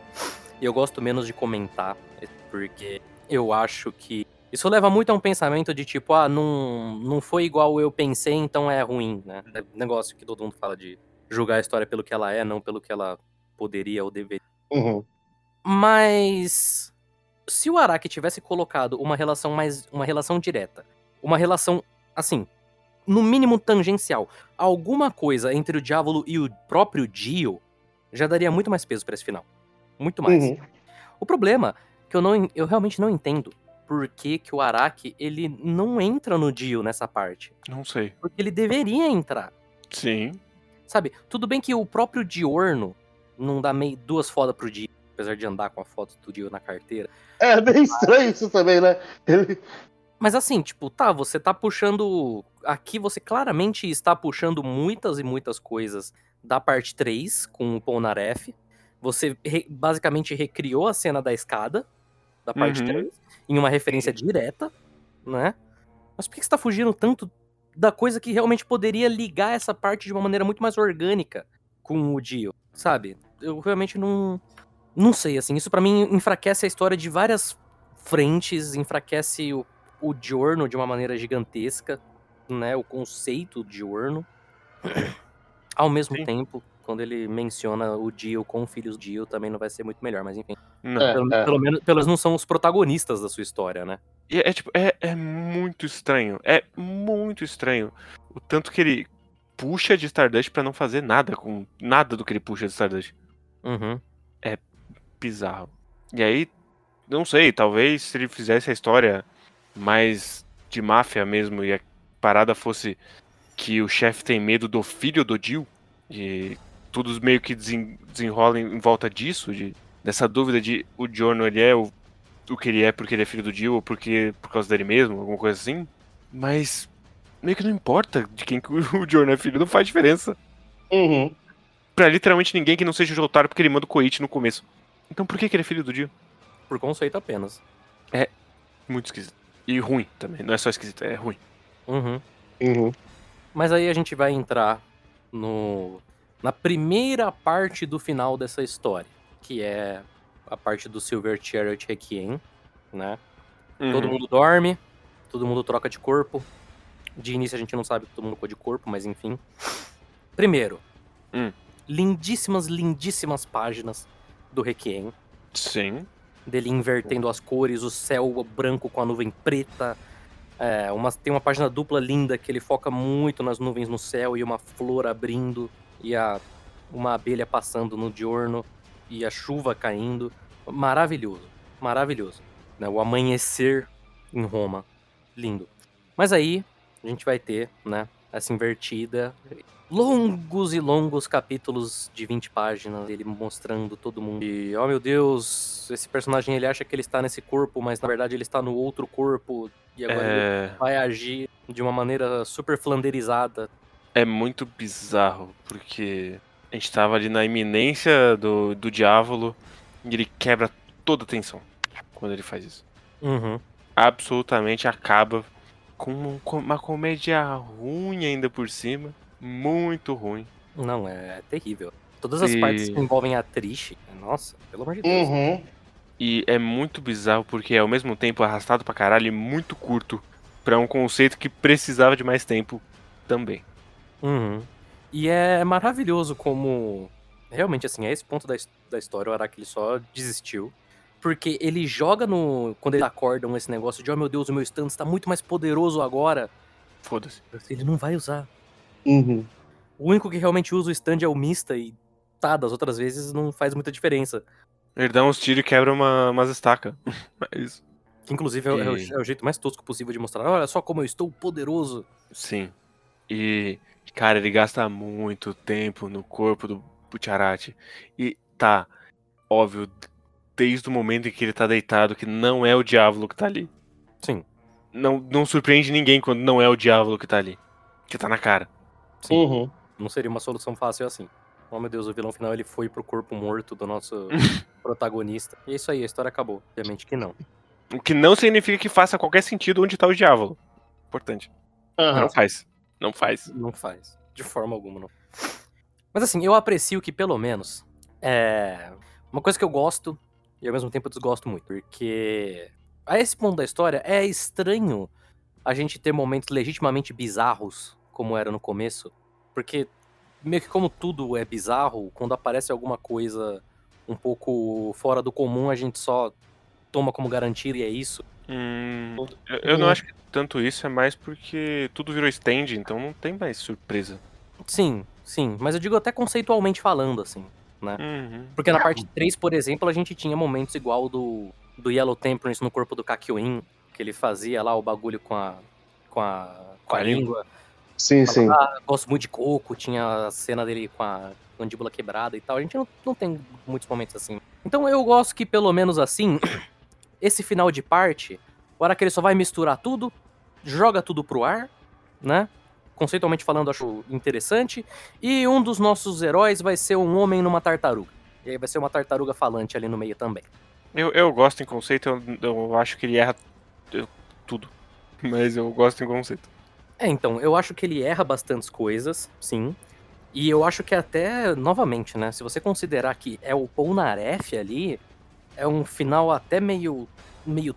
[0.61, 1.97] E eu gosto menos de comentar.
[2.51, 4.27] Porque eu acho que.
[4.51, 8.33] Isso leva muito a um pensamento de tipo, ah, não, não foi igual eu pensei,
[8.33, 9.43] então é ruim, né?
[9.55, 12.61] É negócio que todo mundo fala de julgar a história pelo que ela é, não
[12.61, 13.19] pelo que ela
[13.57, 14.47] poderia ou deveria.
[14.73, 15.05] Uhum.
[15.63, 16.95] Mas
[17.47, 20.85] se o Araki tivesse colocado uma relação mais uma relação direta,
[21.23, 21.83] uma relação
[22.17, 22.47] assim,
[23.07, 27.61] no mínimo tangencial, alguma coisa entre o Diávolo e o próprio Dio,
[28.13, 29.45] já daria muito mais peso pra esse final.
[29.99, 30.43] Muito mais.
[30.43, 30.59] Uhum.
[31.21, 31.75] O problema
[32.09, 33.51] que eu não eu realmente não entendo
[33.89, 38.13] por que, que o Araki ele não entra no Dio nessa parte, Não sei.
[38.21, 39.51] porque ele deveria entrar.
[39.91, 40.33] Sim.
[40.87, 42.95] Sabe, tudo bem que o próprio Diorno
[43.39, 46.51] não dá meio duas fodas pro Dio, apesar de andar com a foto do Dio
[46.51, 47.09] na carteira.
[47.41, 49.01] É bem estranho isso também, né?
[49.27, 49.59] Ele,
[50.19, 52.45] Mas assim, tipo, tá, você tá puxando.
[52.65, 56.13] Aqui você claramente está puxando muitas e muitas coisas
[56.45, 58.55] da parte 3 com o Polnareff.
[59.01, 61.87] Você re- basicamente recriou a cena da escada
[62.49, 62.87] da parte Uhum.
[62.87, 64.73] 3 em uma referência direta,
[65.27, 65.55] né?
[66.17, 67.31] Mas por que você tá fugindo tanto
[67.77, 71.47] da coisa que realmente poderia ligar essa parte de uma maneira muito mais orgânica
[71.83, 73.17] com o Dio, sabe?
[73.41, 74.41] eu realmente não.
[74.97, 75.55] Não sei, assim.
[75.55, 77.57] Isso pra mim enfraquece a história de várias
[77.97, 79.65] frentes, enfraquece o,
[80.01, 82.01] o Giorno de uma maneira gigantesca,
[82.49, 82.75] né?
[82.75, 84.27] O conceito de Giorno.
[85.77, 86.25] Ao mesmo Sim.
[86.25, 90.25] tempo, quando ele menciona o Dio com filhos Dio, também não vai ser muito melhor,
[90.25, 90.55] mas enfim.
[90.83, 91.45] É, Pelo, é.
[91.45, 93.99] pelo menos, pelo menos não são os protagonistas da sua história, né?
[94.31, 96.41] E é, tipo, é, é muito estranho.
[96.43, 97.93] É muito estranho.
[98.31, 99.07] O tanto que ele
[99.55, 103.15] puxa de Stardust pra não fazer nada com nada do que ele puxa de Stardust.
[103.63, 104.01] Uhum.
[105.21, 105.69] Bizarro.
[106.15, 106.49] E aí,
[107.07, 109.23] não sei, talvez se ele fizesse a história
[109.77, 111.81] mais de máfia mesmo e a
[112.19, 112.97] parada fosse
[113.55, 115.67] que o chefe tem medo do filho do Jill
[116.11, 116.57] e
[117.03, 121.47] tudo meio que desen- desenrola em, em volta disso, de, dessa dúvida de o Giorno
[121.47, 121.91] ele é o,
[122.51, 124.85] o que ele é porque ele é filho do Jill ou porque por causa dele
[124.85, 125.87] mesmo, alguma coisa assim.
[126.33, 126.89] Mas
[127.43, 130.37] meio que não importa de quem que o Giorno é filho, não faz diferença.
[130.91, 131.35] Uhum.
[131.95, 134.65] Pra literalmente ninguém que não seja o Jotaro porque ele manda o Koichi no começo.
[135.11, 136.11] Então por que, que ele é filho do Jill?
[136.69, 137.61] Por conceito apenas.
[138.89, 139.35] Muito esquisito.
[139.67, 141.37] E ruim também, não é só esquisito, é ruim.
[141.87, 142.21] Uhum.
[142.61, 142.93] Uhum.
[143.55, 144.81] Mas aí a gente vai entrar
[145.31, 146.01] no
[146.43, 149.07] na primeira parte do final dessa história,
[149.43, 150.03] que é
[150.47, 152.41] a parte do Silver Chariot Requiem,
[152.93, 153.19] né?
[153.79, 154.13] Todo Uhum.
[154.15, 154.79] mundo dorme,
[155.31, 156.43] todo mundo troca de corpo.
[157.17, 159.39] De início a gente não sabe que todo mundo trocou de corpo, mas enfim.
[160.37, 160.81] Primeiro,
[161.35, 161.53] Hum.
[161.89, 164.07] lindíssimas, lindíssimas páginas
[164.53, 165.13] do Requiem.
[165.55, 166.07] Sim.
[166.47, 169.99] dele invertendo as cores, o céu branco com a nuvem preta.
[170.59, 174.35] É, uma, tem uma página dupla linda que ele foca muito nas nuvens no céu
[174.35, 175.71] e uma flor abrindo
[176.03, 176.41] e a,
[176.93, 178.65] uma abelha passando no diorno
[179.11, 180.33] e a chuva caindo.
[180.67, 181.49] Maravilhoso,
[181.81, 182.43] maravilhoso.
[182.79, 182.89] né?
[182.89, 183.89] O amanhecer
[184.33, 184.85] em Roma,
[185.37, 185.69] lindo.
[186.17, 186.65] Mas aí
[187.03, 189.35] a gente vai ter, né, essa invertida.
[189.91, 194.45] Longos e longos capítulos de 20 páginas, ele mostrando todo mundo.
[194.45, 198.07] E, oh meu Deus, esse personagem ele acha que ele está nesse corpo, mas na
[198.07, 199.71] verdade ele está no outro corpo.
[199.97, 203.71] E agora ele É, vai agir de uma maneira super flanderizada.
[204.21, 206.37] É muito bizarro, porque
[206.73, 209.55] a gente tava ali na iminência do, do diabo
[210.05, 210.71] e ele quebra
[211.05, 211.61] toda a tensão
[212.15, 212.85] quando ele faz isso.
[213.23, 213.59] Uhum.
[213.95, 215.45] Absolutamente acaba
[215.97, 219.13] com um- uma comédia ruim ainda por cima.
[219.41, 220.47] Muito ruim.
[220.77, 221.93] Não, é, terrível.
[222.21, 225.29] Todas as E- partes que envolvem a Trish, nossa, pelo amor de Deus.
[225.29, 225.63] Uhum.
[226.19, 230.21] E é muito bizarro porque é ao mesmo tempo arrastado pra caralho e muito curto
[230.65, 232.83] pra um conceito que precisava de mais tempo
[233.29, 233.63] também.
[234.23, 234.63] Uhum.
[235.13, 237.11] E é maravilhoso como.
[237.51, 238.55] Realmente, assim, a esse ponto da,
[238.91, 240.73] da história, o Araki ele só desistiu.
[241.21, 242.77] Porque ele joga no.
[242.81, 245.41] Quando eles acordam esse negócio de, oh meu Deus, o meu stand está muito mais
[245.41, 246.49] poderoso agora.
[247.03, 247.43] Foda-se.
[247.71, 248.47] Ele não vai usar.
[249.05, 249.45] Uhum.
[249.99, 251.93] O único que realmente usa o stand é o Mista e
[252.39, 254.45] tá, das outras vezes não faz muita diferença.
[254.95, 256.95] Ele dá uns tiros e quebra uma, umas estacas.
[257.53, 257.83] É isso.
[258.27, 260.45] Que inclusive é, o- é o, E- é o jeito mais tosco possível de mostrar.
[260.49, 262.05] Olha só como eu estou poderoso.
[262.31, 262.71] Sim.
[263.29, 263.79] E,
[264.19, 267.77] cara, ele gasta muito tempo no corpo do Butcherati.
[268.19, 268.85] E tá,
[269.49, 269.89] óbvio,
[270.57, 273.47] desde o momento em que ele tá deitado, que não é o Diávolo que tá
[273.47, 273.71] ali.
[274.21, 274.45] Sim.
[274.93, 277.57] Não, não surpreende ninguém quando não é o Diávolo que tá ali.
[278.09, 278.69] Que tá na cara.
[279.21, 279.37] Sim.
[279.37, 279.71] Uhum.
[279.97, 281.29] Não seria uma solução fácil assim.
[281.71, 284.27] Oh meu Deus, o vilão final ele foi pro corpo morto do nosso
[284.83, 285.57] protagonista.
[285.65, 286.61] E é isso aí, a história acabou.
[286.77, 287.37] Obviamente que não.
[287.95, 290.59] O que não significa que faça qualquer sentido onde tá o Diávolo.
[291.07, 291.53] Importante.
[291.97, 292.23] Aham.
[292.23, 292.67] Não faz.
[293.01, 293.49] Não faz.
[293.49, 294.19] Não faz.
[294.35, 295.11] De forma alguma, não.
[296.13, 297.85] Mas assim, eu aprecio que pelo menos.
[298.21, 298.93] É.
[299.33, 300.19] Uma coisa que eu gosto
[300.61, 301.65] e ao mesmo tempo eu desgosto muito.
[301.65, 302.71] Porque.
[303.07, 305.09] A esse ponto da história é estranho
[305.65, 309.11] a gente ter momentos legitimamente bizarros, como era no começo.
[309.55, 309.89] Porque,
[310.43, 313.63] meio que como tudo é bizarro, quando aparece alguma coisa
[314.07, 316.33] um pouco fora do comum, a gente só
[316.93, 318.25] toma como garantido e é isso.
[318.49, 319.17] Hum,
[319.49, 323.13] eu, eu não acho que tanto isso, é mais porque tudo virou stand, então não
[323.13, 324.19] tem mais surpresa.
[324.67, 325.57] Sim, sim.
[325.61, 327.45] Mas eu digo até conceitualmente falando, assim.
[327.81, 328.47] Uhum.
[328.57, 332.63] Porque na parte 3, por exemplo, a gente tinha momentos igual do, do Yellow Temperance
[332.63, 333.63] no corpo do Kakyoin,
[333.95, 335.55] que ele fazia lá o bagulho com a,
[336.11, 337.47] com a, com a língua.
[337.97, 338.49] Sim, sim.
[338.49, 342.57] Ah, gosto muito de coco, tinha a cena dele com a mandíbula quebrada e tal.
[342.57, 344.41] A gente não, não tem muitos momentos assim.
[344.65, 346.39] Então eu gosto que, pelo menos assim,
[347.21, 348.39] esse final de parte,
[348.79, 350.13] hora que ele só vai misturar tudo,
[350.65, 351.69] joga tudo pro ar,
[352.21, 352.49] né?
[352.95, 354.85] Conceitualmente falando, acho interessante.
[355.23, 358.11] E um dos nossos heróis vai ser um homem numa tartaruga.
[358.45, 360.43] E aí vai ser uma tartaruga falante ali no meio também.
[360.95, 363.37] Eu, eu gosto em conceito, eu, eu acho que ele erra
[363.93, 364.09] eu-
[364.47, 364.69] tudo.
[365.23, 366.49] Mas eu gosto em conceito.
[366.99, 369.77] É, então, eu acho que ele erra bastantes coisas, sim.
[370.35, 372.33] E eu acho que até, novamente, né?
[372.33, 374.99] Se você considerar que é o Polnareff ali,
[375.59, 377.07] é um final até meio,
[377.45, 377.75] meio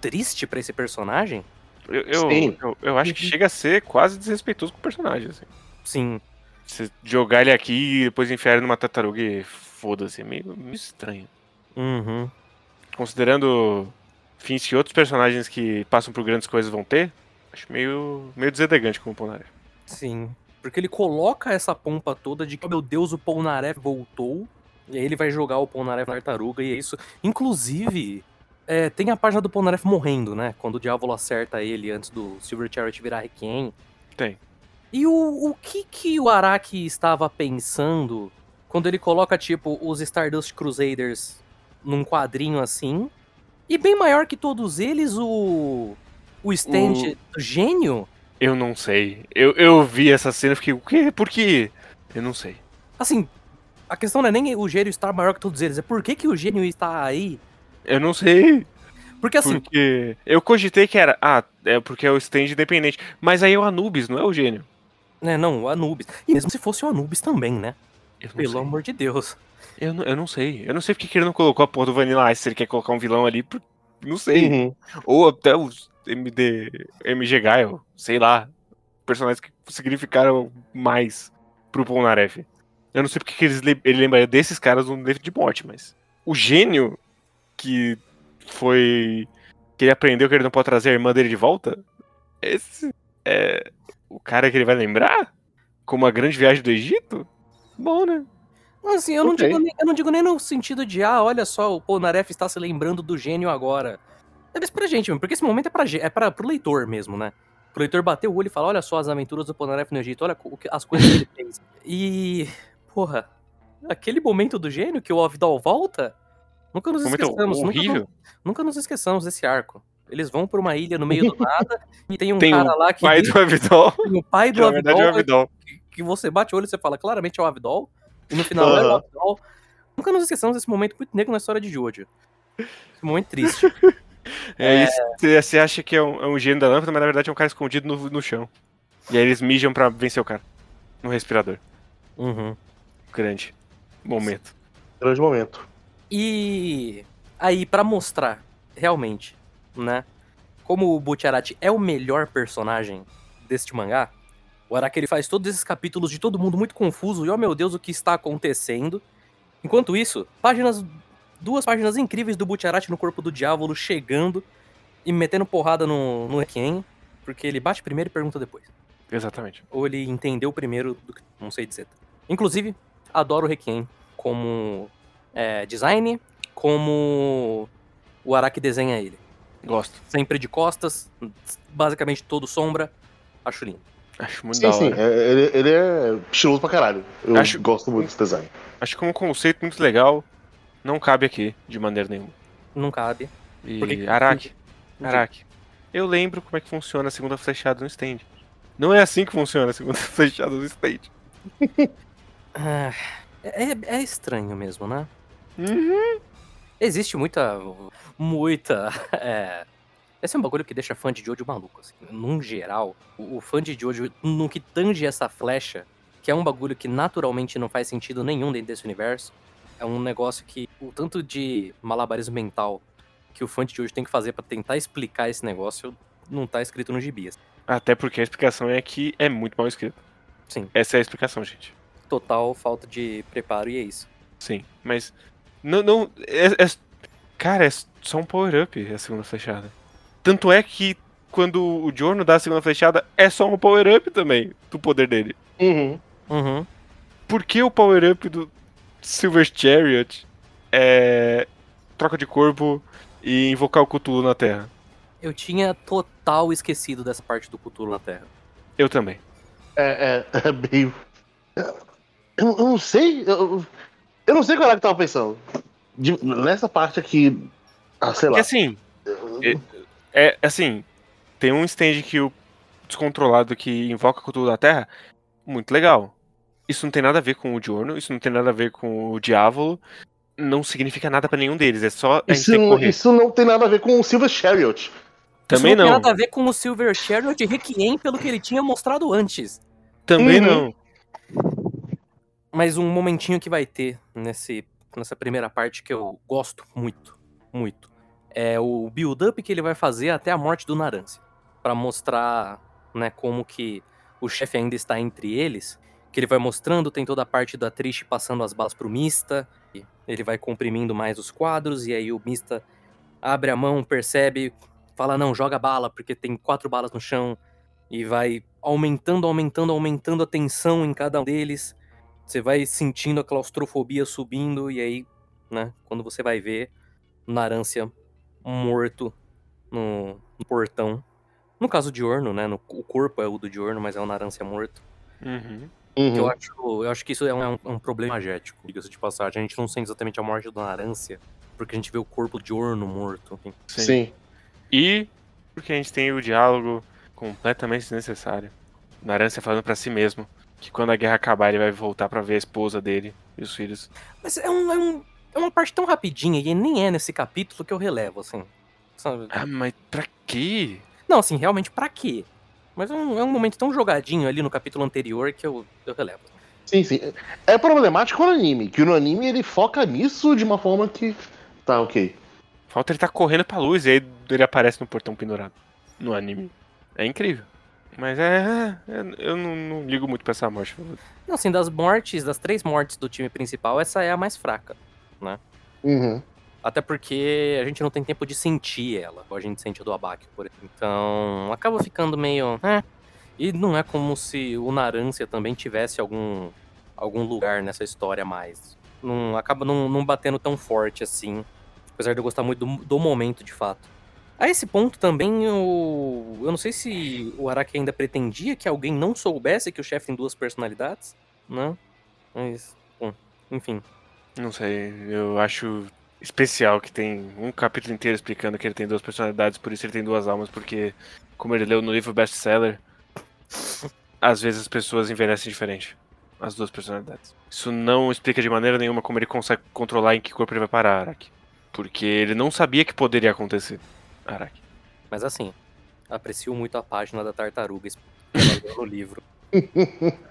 [0.00, 1.44] triste pra esse personagem.
[1.88, 2.56] Eu, eu, Sim.
[2.62, 5.30] eu, eu acho que chega a ser quase desrespeitoso com o personagem.
[5.30, 5.44] Assim.
[5.84, 6.20] Sim.
[6.66, 10.20] Você jogar ele aqui e depois enfiar ele numa tartaruga e foda-se.
[10.20, 11.28] É meio, meio estranho.
[11.76, 12.30] Uhum.
[12.96, 13.92] Considerando
[14.38, 17.10] fins que outros personagens que passam por grandes coisas vão ter,
[17.52, 19.50] acho meio, meio deselegante como o Polnareff.
[19.86, 20.34] Sim.
[20.62, 24.48] Porque ele coloca essa pompa toda de que, oh, meu Deus, o Polnareff voltou.
[24.88, 26.96] E aí ele vai jogar o Polnareff na tartaruga e é isso.
[27.22, 28.22] Inclusive,
[28.66, 30.54] é, tem a página do Polnareff morrendo, né?
[30.58, 33.72] Quando o Diávolo acerta ele antes do Silver Chariot virar Requiem.
[34.16, 34.36] Tem.
[34.92, 38.30] E o, o que que o Araki estava pensando
[38.68, 41.40] quando ele coloca, tipo, os Stardust Crusaders
[41.84, 43.10] num quadrinho assim?
[43.68, 45.96] E bem maior que todos eles, o.
[46.42, 48.06] O stand do gênio?
[48.38, 49.24] Eu não sei.
[49.34, 51.10] Eu, eu vi essa cena e fiquei, o quê?
[51.10, 51.70] Por quê?
[52.14, 52.56] Eu não sei.
[52.98, 53.26] Assim,
[53.94, 56.14] a questão não é nem o gênio estar maior que todos eles, é por que,
[56.14, 57.38] que o gênio está aí?
[57.84, 58.66] Eu não sei.
[59.20, 62.98] Porque assim, Porque eu cogitei que era, ah, é porque é o stand independente.
[63.20, 64.62] Mas aí é o Anubis, não é o gênio.
[65.22, 66.06] né, não, o Anubis.
[66.28, 67.74] E mesmo se fosse o Anubis também, né?
[68.20, 68.60] Eu não Pelo sei.
[68.60, 69.36] amor de Deus.
[69.80, 70.64] Eu não, eu não sei.
[70.66, 72.54] Eu não sei porque que ele não colocou a porra do Vanilla Ice se ele
[72.54, 73.42] quer colocar um vilão ali.
[73.42, 73.62] por-
[74.04, 74.48] Não sei.
[74.48, 74.74] Uhum.
[75.06, 76.70] Ou até os MD,
[77.04, 78.48] MG Gaio, sei lá.
[79.06, 81.32] Personagens que significaram mais
[81.72, 82.44] pro Polnareff.
[82.94, 85.66] Eu não sei porque que eles, le- ele lembraria desses caras no livro de morte,
[85.66, 85.94] mas.
[86.24, 86.96] O gênio
[87.56, 87.98] que
[88.46, 89.28] foi.
[89.76, 91.78] que ele aprendeu que ele não pode trazer a irmã dele de volta.
[92.40, 93.70] Esse é
[94.08, 95.34] o cara que ele vai lembrar?
[95.84, 97.26] Como a grande viagem do Egito?
[97.76, 98.24] Bom, né?
[98.94, 101.74] Assim, eu não, digo nem, eu não digo nem no sentido de, ah, olha só,
[101.74, 103.98] o Polnareff está se lembrando do gênio agora.
[104.52, 107.16] É mais pra gente mesmo, porque esse momento é, pra, é pra, pro leitor mesmo,
[107.16, 107.32] né?
[107.72, 110.22] Pro leitor bater o olho e falar, olha só as aventuras do Polnareff no Egito,
[110.22, 111.60] olha o que- as coisas que ele fez.
[111.84, 112.48] E,
[112.94, 113.28] porra,
[113.88, 116.14] aquele momento do gênio que o Ovidal volta,
[116.72, 117.58] nunca nos Momento esqueçamos.
[117.60, 118.08] Nunca, horrível.
[118.44, 119.82] nunca nos esqueçamos desse arco.
[120.08, 122.92] Eles vão pra uma ilha no meio do nada e tem um Tem cara lá
[122.92, 123.92] que Pai tem do Avidol.
[123.98, 125.50] o pai Que do na verdade é o Avidol.
[125.90, 127.88] que você bate o olho e você fala claramente é o Avidol,
[128.30, 128.96] e no final é o Aham.
[128.98, 129.40] Avidol.
[129.96, 132.06] Nunca nos esqueçamos desse momento muito negro na história de Jojo.
[132.58, 132.68] Esse
[133.02, 133.66] momento triste.
[134.58, 134.96] É, isso.
[135.18, 137.32] Você- Você acha que é um, é um gênio da lâmpada, mas na verdade é
[137.32, 138.48] um cara escondido no, no chão.
[139.10, 140.40] E aí eles mijam pra vencer o cara.
[141.02, 141.58] No respirador.
[142.16, 142.56] Uhum.
[143.14, 143.54] Grande.
[144.04, 144.54] Momento.
[145.00, 145.68] Grande momento.
[146.10, 147.04] E
[147.38, 148.44] aí, pra mostrar
[148.76, 149.36] realmente,
[149.76, 150.04] né,
[150.64, 153.04] como o Butcherati é o melhor personagem
[153.48, 154.10] deste mangá,
[154.68, 157.54] o Araki ele faz todos esses capítulos de todo mundo muito confuso e, oh meu
[157.54, 159.00] Deus, o que está acontecendo?
[159.62, 160.84] Enquanto isso, páginas,
[161.40, 164.42] duas páginas incríveis do Butcherati no corpo do diabo chegando
[165.06, 166.84] e metendo porrada no, no Requiem,
[167.24, 168.64] porque ele bate primeiro e pergunta depois.
[169.10, 169.62] Exatamente.
[169.70, 171.22] Ou ele entendeu primeiro do que.
[171.38, 171.86] Não sei dizer.
[172.28, 172.74] Inclusive,
[173.14, 174.90] adoro o Requiem como
[175.34, 176.20] é, design,
[176.54, 177.68] como
[178.24, 179.18] o Araki desenha ele.
[179.64, 179.94] Gosto.
[180.08, 181.10] Sempre de costas,
[181.70, 182.92] basicamente todo sombra.
[183.44, 183.80] Acho lindo.
[184.18, 184.86] Acho muito Sim, da sim.
[184.92, 185.00] hora.
[185.02, 187.04] é- ele, ele é estiloso pra caralho.
[187.24, 188.48] Eu Acho- gosto muito desse design.
[188.80, 190.22] Acho que é um conceito muito legal.
[190.82, 192.28] Não cabe aqui, de maneira nenhuma.
[192.74, 193.28] Não cabe.
[193.64, 194.52] E Porque- Araki.
[195.02, 195.44] Araki.
[195.92, 198.18] Eu lembro como é que funciona a segunda flechada no stand.
[198.78, 200.98] Não é assim que funciona a segunda flechada no stand.
[202.54, 202.92] Ah,
[203.42, 205.06] é, é estranho mesmo, né?
[205.58, 206.20] Uhum.
[206.80, 207.60] Existe muita.
[208.18, 208.90] Muita.
[209.12, 209.66] É...
[210.22, 211.80] Esse é um bagulho que deixa fã de Jojo maluco.
[211.80, 211.92] Assim.
[212.10, 215.86] Num geral, o, o fã de Jojo, no que tange essa flecha,
[216.22, 219.34] que é um bagulho que naturalmente não faz sentido nenhum dentro desse universo,
[219.78, 222.80] é um negócio que o tanto de malabarismo mental
[223.34, 225.94] que o fã de Jojo tem que fazer pra tentar explicar esse negócio
[226.30, 227.28] não tá escrito no gibi.
[227.28, 227.38] assim.
[227.66, 229.94] Até porque a explicação é que é muito mal escrito.
[230.48, 230.70] Sim.
[230.72, 231.74] Essa é a explicação, gente.
[232.14, 234.06] Total falta de preparo e é isso.
[234.38, 234.64] Sim.
[234.84, 235.12] Mas.
[235.60, 235.82] Não.
[235.82, 236.70] não é, é-
[237.36, 239.72] cara, é só um power-up a segunda flechada.
[240.22, 240.96] Tanto é que
[241.32, 245.34] quando o Jorno dá a segunda flechada, é só um power-up também do poder dele.
[245.58, 245.98] Uhum.
[246.30, 246.64] Uhum.
[247.26, 248.48] Por que o power-up do
[249.02, 250.24] Silver Chariot
[250.70, 251.48] é
[251.98, 252.80] troca de corpo
[253.24, 254.70] e invocar o Cthulhu na Terra?
[255.20, 258.26] Eu tinha total esquecido dessa parte do Cthulhu na Terra.
[258.78, 259.18] Eu também.
[259.74, 260.94] É, é, é meio.
[262.36, 263.22] Eu, eu não sei.
[263.26, 263.64] Eu,
[264.26, 265.38] eu não sei o que Araki tava pensando.
[265.96, 267.38] De- nessa parte aqui.
[268.00, 268.40] Ah, sei lá.
[268.40, 268.76] assim,
[270.12, 270.84] é assim,
[271.38, 272.32] tem um stand que o
[272.86, 274.88] descontrolado que invoca o Cthulhu da Terra,
[275.46, 276.14] muito legal.
[276.68, 278.70] Isso não tem nada a ver com o Giorno, isso não tem nada a ver
[278.70, 279.80] com o Diávolo,
[280.36, 283.68] não significa nada pra nenhum deles, é só a Isso, isso não tem nada a
[283.68, 284.90] ver com o Silver Chariot.
[285.46, 288.26] Também Isso não, não, tem nada a ver com o Silver Chariot Requiem pelo que
[288.28, 289.60] ele tinha mostrado antes.
[290.06, 290.46] também Uhum.
[290.46, 290.74] não.
[292.54, 294.64] Mas um momentinho que vai ter nesse,
[294.96, 297.18] nessa primeira parte que eu gosto muito,
[297.52, 297.90] muito,
[298.30, 301.20] é o build-up que ele vai fazer até a morte do Narância.
[301.60, 302.60] Pra mostrar,
[302.94, 303.82] né, como que
[304.20, 305.80] o chefe ainda está entre eles.
[306.12, 309.48] Que ele vai mostrando, tem toda a parte da Trish passando as balas pro Mista.
[310.06, 312.62] Ele vai comprimindo mais os quadros, e aí o Mista
[313.20, 314.54] abre a mão, percebe,
[314.94, 317.36] fala, não, joga bala, porque tem quatro balas no chão.
[317.90, 321.74] E vai aumentando, aumentando, aumentando a tensão em cada um deles.
[322.26, 325.06] Você vai sentindo a claustrofobia subindo, e aí,
[325.50, 326.70] né, quando você vai ver,
[327.26, 327.90] Narância
[328.44, 329.12] morto
[329.70, 331.02] no, no portão.
[331.60, 334.06] No caso de Orno, né, no- o corpo é o do Diorno, mas é o
[334.06, 334.82] Narância morto.
[335.24, 335.68] Uhum.
[335.96, 336.16] Uhum.
[336.16, 336.52] Eu, acho,
[336.84, 339.40] eu acho que isso é um, é um- é um problema magético, diga-se de passagem.
[339.40, 341.20] A gente não sente exatamente a morte do Narância,
[341.56, 343.34] porque a gente vê o corpo de Orno morto.
[343.34, 343.54] enfim.
[343.68, 343.82] Sim.
[343.82, 344.12] Sim.
[344.72, 345.08] E
[345.54, 346.82] porque a gente tem o diálogo
[347.14, 348.50] completamente desnecessário.
[349.00, 350.26] Narância falando pra si mesmo
[350.64, 353.54] que quando a guerra acabar ele vai voltar pra ver a esposa dele e os
[353.54, 353.90] filhos.
[354.22, 355.04] Mas é, um, é, um-
[355.34, 358.42] é uma parte tão rapidinha, e nem é nesse capítulo que eu relevo, assim.
[358.96, 359.26] Sabe?
[359.28, 360.78] Ah, mas pra quê?
[361.06, 362.24] Não, assim, realmente pra quê?
[362.74, 365.94] Mas é um, é um momento tão jogadinho ali no capítulo anterior que eu, eu
[365.94, 366.20] relevo.
[366.64, 366.98] Sim, sim.
[367.46, 371.14] É problemático no anime, que no anime ele foca nisso de uma forma que.
[371.66, 372.16] Tá, ok.
[372.68, 375.52] Falta ele tá correndo pra luz e aí ele aparece no portão pendurado.
[376.00, 376.50] No anime.
[376.96, 377.44] É incrível.
[377.96, 378.76] Mas é.
[378.88, 380.74] é- eu não, não ligo muito pra essa morte.
[381.26, 384.76] Não, assim, das mortes, das três mortes do time principal, essa é a mais fraca.
[385.82, 386.22] Uhum.
[386.62, 389.92] Até porque a gente não tem tempo de sentir ela, a gente sente a do
[389.92, 390.70] Abaque, por exemplo.
[390.74, 392.58] Então, acaba ficando meio.
[392.62, 392.82] É.
[393.38, 396.48] E não é como se o Narância também tivesse algum,
[396.96, 398.78] algum lugar nessa história mais.
[399.02, 401.44] Não, acaba não, não batendo tão forte assim.
[401.92, 403.86] Apesar de eu gostar muito do, do momento, de fato.
[404.38, 408.92] A esse ponto também, eu, eu não sei se o Araki ainda pretendia que alguém
[408.92, 411.16] não soubesse que o chefe tem duas personalidades,
[411.48, 411.76] né?
[412.34, 413.14] Mas, bom,
[413.50, 413.80] enfim.
[414.36, 415.86] Não sei, eu acho
[416.20, 419.92] especial que tem um capítulo inteiro explicando que ele tem duas personalidades, por isso ele
[419.92, 420.92] tem duas almas, porque,
[421.36, 422.80] como ele leu no livro best-seller,
[424.20, 425.96] às vezes as pessoas envelhecem diferente.
[426.40, 427.34] As duas personalidades.
[427.48, 430.68] Isso não explica de maneira nenhuma como ele consegue controlar em que corpo ele vai
[430.68, 431.30] parar, Araki.
[431.72, 433.78] Porque ele não sabia que poderia acontecer,
[434.24, 434.60] Araki.
[435.10, 435.52] Mas assim,
[436.08, 439.22] aprecio muito a página da tartaruga explicando no livro.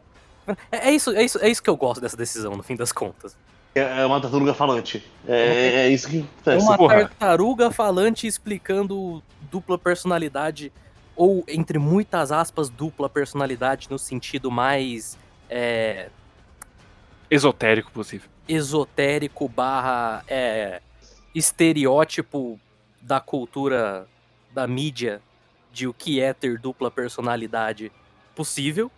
[0.70, 2.92] É, é isso, é, isso, é isso que eu gosto dessa decisão, no fim das
[2.92, 3.34] contas.
[3.74, 5.02] É é uma tartaruga falante.
[5.26, 6.66] É, é isso que É acontece.
[6.66, 6.96] uma porra.
[7.08, 10.70] tartaruga falante explicando dupla personalidade,
[11.16, 15.18] ou entre muitas aspas, dupla personalidade no sentido mais
[15.50, 16.10] é,
[17.32, 18.30] Esotérico possível.
[18.46, 20.82] esotérico barra é,
[21.34, 22.60] estereótipo
[23.04, 24.08] da cultura
[24.52, 25.22] da mídia
[25.72, 27.92] de o que é ter dupla personalidade
[28.36, 28.90] possível,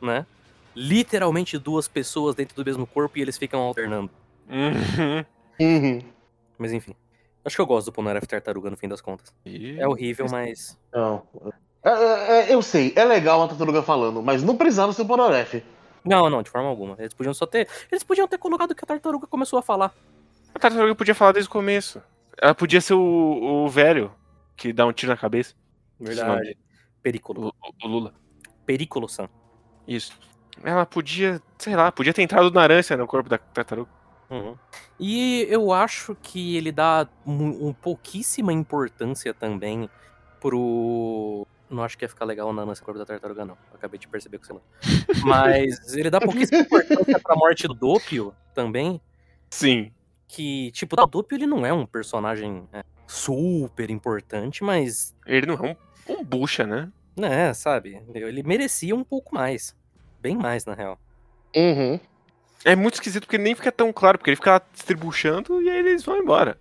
[0.00, 0.26] né?
[0.74, 4.10] Literalmente duas pessoas dentro do mesmo corpo e eles ficam alternando.
[4.48, 5.24] Uhum.
[5.58, 6.00] Uhum.
[6.58, 6.94] Mas enfim.
[7.44, 9.32] Acho que eu gosto do Ponaref Tartaruga no fim das contas.
[9.44, 10.76] E- É horrível, mas.
[10.92, 11.22] Não.
[11.84, 15.06] É, é, é, eu sei, é legal uma tartaruga falando, mas não precisava ser o
[15.06, 15.62] Pororef.
[16.04, 16.96] Não, não, de forma alguma.
[16.98, 17.68] Eles podiam só ter.
[17.90, 19.94] Eles podiam ter colocado que a tartaruga começou a falar.
[20.54, 22.02] A tartaruga podia falar desde o começo.
[22.40, 24.12] Ela podia ser o, o velho
[24.56, 25.54] que dá um tiro na cabeça.
[25.98, 26.56] Verdade.
[27.02, 27.54] Perículo.
[27.62, 28.14] O, o- Lula.
[28.64, 29.28] Perículo, Sam.
[29.86, 30.12] Isso.
[30.62, 33.90] Ela podia, sei lá, podia ter entrado naranja no corpo da tartaruga.
[34.28, 34.56] Uhum.
[34.98, 39.88] E eu acho que ele dá um, um pouquíssima importância também
[40.40, 41.46] pro.
[41.68, 43.56] Não acho que ia ficar legal na nossa corpo da tartaruga, não.
[43.74, 44.62] Acabei de perceber que você não.
[45.24, 49.00] Mas ele dá pouquíssima importância pra morte do Doppio também.
[49.50, 49.92] Sim.
[50.28, 55.14] Que, tipo, o Doppio ele não é um personagem é, super importante, mas.
[55.26, 55.76] Ele não é
[56.08, 56.88] um, um bucha, né?
[57.16, 58.02] Né, sabe?
[58.14, 59.74] Ele merecia um pouco mais.
[60.20, 60.98] Bem mais, na real.
[61.54, 61.98] Uhum.
[62.64, 65.78] É muito esquisito porque nem fica tão claro, porque ele fica lá distribuindo e aí
[65.78, 66.58] eles vão embora.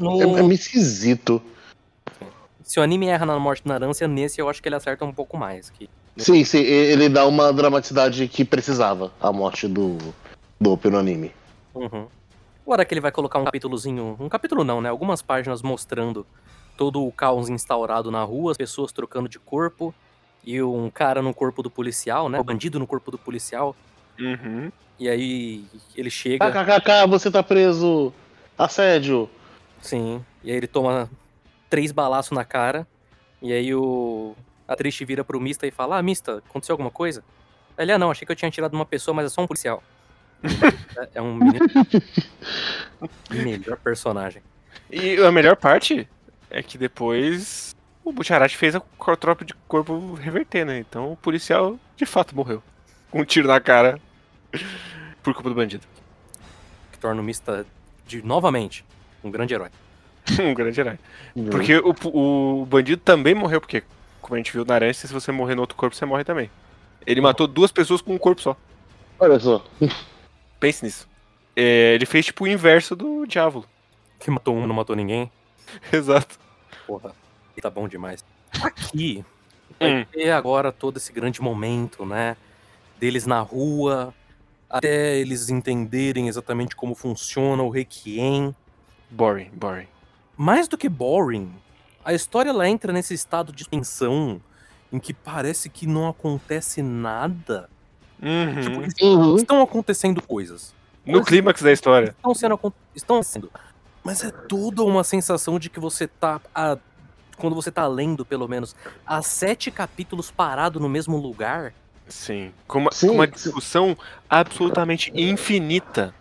[0.00, 1.40] No- É, é meio esquisito.
[2.62, 5.12] Se o anime erra na morte do Narância, nesse eu acho que ele acerta um
[5.12, 5.70] pouco mais.
[5.70, 9.98] Que Sim, sim, ele dá uma dramaticidade que precisava, a morte do
[10.58, 11.30] Dope no anime.
[11.78, 12.08] Uhum.
[12.64, 14.16] Agora que ele vai colocar um capítulozinho.
[14.18, 14.88] Um capítulo não, né?
[14.88, 16.26] Algumas páginas mostrando
[16.76, 19.94] todo o caos instaurado na rua, as pessoas trocando de corpo,
[20.44, 22.38] e um cara no corpo do policial, né?
[22.38, 23.74] O bandido no corpo do policial.
[24.18, 24.70] Uhum.
[24.98, 25.64] E aí
[25.94, 26.50] ele chega.
[26.50, 28.12] KKK, você tá preso.
[28.58, 29.28] Assédio.
[29.80, 30.24] Sim.
[30.42, 31.10] E aí ele toma
[31.68, 32.86] três balaços na cara.
[33.40, 34.34] E aí o.
[34.66, 37.22] A Trish vira pro Mista e fala: Ah, Mista, aconteceu alguma coisa?
[37.78, 39.82] Ele, ah, não, achei que eu tinha tirado uma pessoa, mas é só um policial.
[41.14, 41.66] É- um menino.
[43.30, 44.42] Melhor personagem.
[44.90, 46.08] E a melhor parte
[46.48, 47.74] é que depois
[48.04, 48.80] o Bucharati fez a
[49.16, 50.78] tropa de corpo reverter, né?
[50.78, 52.62] Então o policial de fato morreu.
[53.10, 54.00] Com um tiro na cara
[55.22, 55.86] Por culpa do bandido.
[56.92, 57.66] Que torna o Mista
[58.06, 58.84] de novamente
[59.24, 59.70] um grande herói.
[60.40, 60.98] um grande herói.
[61.50, 61.94] Porque o,
[62.62, 63.82] o bandido também morreu, porque,
[64.20, 66.50] como a gente viu na Aranha, se você morrer no outro corpo, você morre também.
[67.06, 68.56] Ele matou duas pessoas com um corpo só.
[69.18, 69.64] Olha só.
[70.58, 71.08] Pense nisso.
[71.54, 73.66] É, ele fez tipo o inverso do Diávolo.
[74.18, 75.30] Que matou um, não matou ninguém.
[75.92, 76.38] Exato.
[76.86, 77.14] Porra,
[77.60, 78.24] tá bom demais.
[78.62, 79.24] Aqui,
[79.80, 79.96] Hum.
[79.96, 82.34] vai ter agora todo esse grande momento, né?
[82.98, 84.14] Deles na rua,
[84.70, 88.54] até eles entenderem exatamente como funciona o Requiem.
[89.10, 89.86] Boring, boring.
[90.36, 91.52] Mais do que boring,
[92.02, 94.40] a história ela entra nesse estado de tensão
[94.90, 97.68] em que parece que não acontece nada.
[98.22, 98.88] Uhum.
[98.88, 99.36] Tipo, Uhum.
[99.36, 100.74] estão acontecendo coisas.
[101.04, 102.08] No clímax da história.
[102.16, 103.50] estão sendo estão sendo.
[104.02, 106.78] Mas é toda uma sensação de que você tá a-
[107.36, 108.74] quando você tá lendo, pelo menos,
[109.06, 111.72] há sete capítulos parado no mesmo lugar.
[112.08, 112.52] Sim.
[112.66, 113.32] Com uma, Sim, com uma sim.
[113.32, 113.96] discussão
[114.30, 116.14] absolutamente infinita.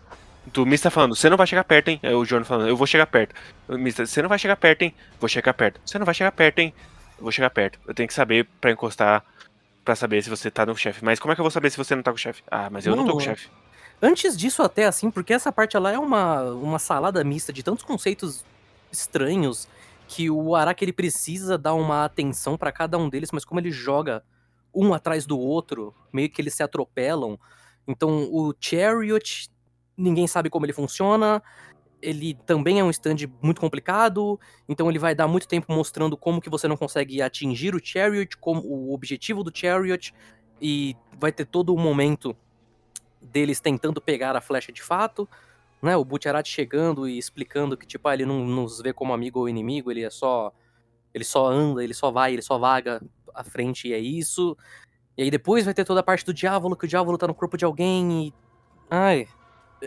[0.53, 1.99] Do Mister falando, você não vai chegar perto, hein?
[2.03, 3.33] É o Jordan falando, eu vou chegar perto.
[3.67, 4.93] O Mister, você não vai chegar perto, hein?
[5.19, 5.81] Vou chegar perto.
[5.83, 6.71] Você não vai chegar perto, hein?
[7.17, 7.79] Eu vou chegar perto.
[7.87, 9.23] Eu tenho que saber pra encostar,
[9.86, 11.05] pra saber se você tá no chefe.
[11.05, 12.43] Mas como é que eu vou saber se você não tá com o chefe?
[12.49, 13.49] Ah, mas eu não tô com o Não, chefe.
[14.01, 17.86] Antes disso, até assim, porque essa parte ela é uma, uma salada mista de tantos
[17.86, 18.43] conceitos
[18.91, 19.69] estranhos
[20.07, 23.71] que o Araki ele precisa dar uma atenção pra cada um deles, mas como ele
[23.71, 24.23] joga
[24.73, 27.39] um atrás do outro, meio que eles se atropelam.
[27.88, 29.49] Então o Chariot,
[29.95, 31.41] ninguém sabe como ele funciona.
[32.06, 34.39] Ele também é um stand muito complicado,
[34.70, 38.38] então ele vai dar muito tempo mostrando como que você não consegue atingir o Chariot,
[38.38, 40.14] como o objetivo do Chariot,
[40.62, 42.36] e vai ter todo o momento
[43.20, 45.28] deles tentando pegar a flecha de fato,
[45.82, 45.97] né?
[45.97, 49.49] O Butcherati chegando e explicando que, tipo, ah, ele não nos vê como amigo ou
[49.49, 50.53] inimigo, ele é só.
[51.14, 53.01] Ele só anda, ele só vai, ele só vaga
[53.34, 54.56] à frente e é isso.
[55.18, 57.34] E aí depois vai ter toda a parte do diabo, que o diabo tá no
[57.34, 58.34] corpo de alguém e.
[58.89, 59.28] Ai.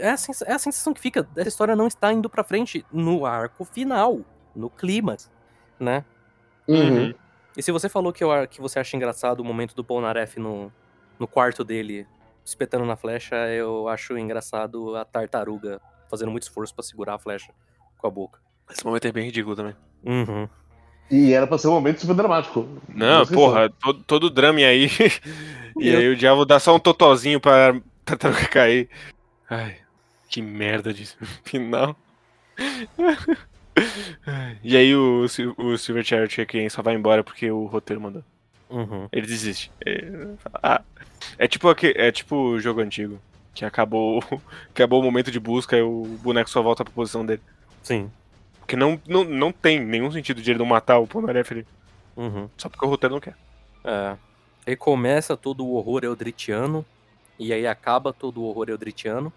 [0.01, 1.29] É a, é a sensação que fica.
[1.37, 4.21] Essa história não está indo pra frente no arco final,
[4.55, 5.31] no clímax,
[5.79, 6.05] né?
[6.67, 7.15] Uhum.
[7.57, 10.73] E se você falou que, eu, que você acha engraçado o momento do Polnareff no,
[11.19, 12.07] no quarto dele,
[12.45, 15.81] espetando na flecha, eu acho engraçado a tartaruga
[16.11, 17.53] fazendo muito esforço pra segurar a flecha
[17.97, 18.39] com a boca.
[18.71, 19.75] Esse momento é bem ridículo também.
[20.05, 20.49] Uhum.
[21.11, 22.69] E era pra ser um momento super dramático.
[22.95, 23.35] Não, Esqueci.
[23.35, 24.91] porra, todo, todo o drama e aí.
[25.79, 28.89] e Eu- aí o diabo dá só um totozinho pra tartaruga cair.
[29.49, 29.77] Ai,
[30.29, 31.07] que merda de
[31.45, 31.97] final.
[34.63, 35.25] E aí o,
[35.57, 38.25] o Silver Chariot é quem só vai embora porque o roteiro mandou.
[38.69, 39.09] Uhum.
[39.11, 39.71] Ele desiste.
[39.85, 40.29] É,
[40.63, 40.83] ah,
[41.39, 43.21] é tipo é tipo o jogo antigo.
[43.55, 44.23] Que acabou,
[44.71, 47.43] acabou o momento de busca e o boneco só volta pra posição dele.
[47.83, 48.11] Sim.
[48.61, 51.67] Porque não, não, não tem nenhum sentido de ele não matar o Polnareff ali.
[52.17, 52.49] Uhum.
[52.57, 53.35] Só porque o roteiro não quer.
[53.85, 54.17] É.
[54.67, 56.85] Aí começa todo o horror eldritiano,
[57.39, 59.33] e aí acaba todo o horror eldritiano.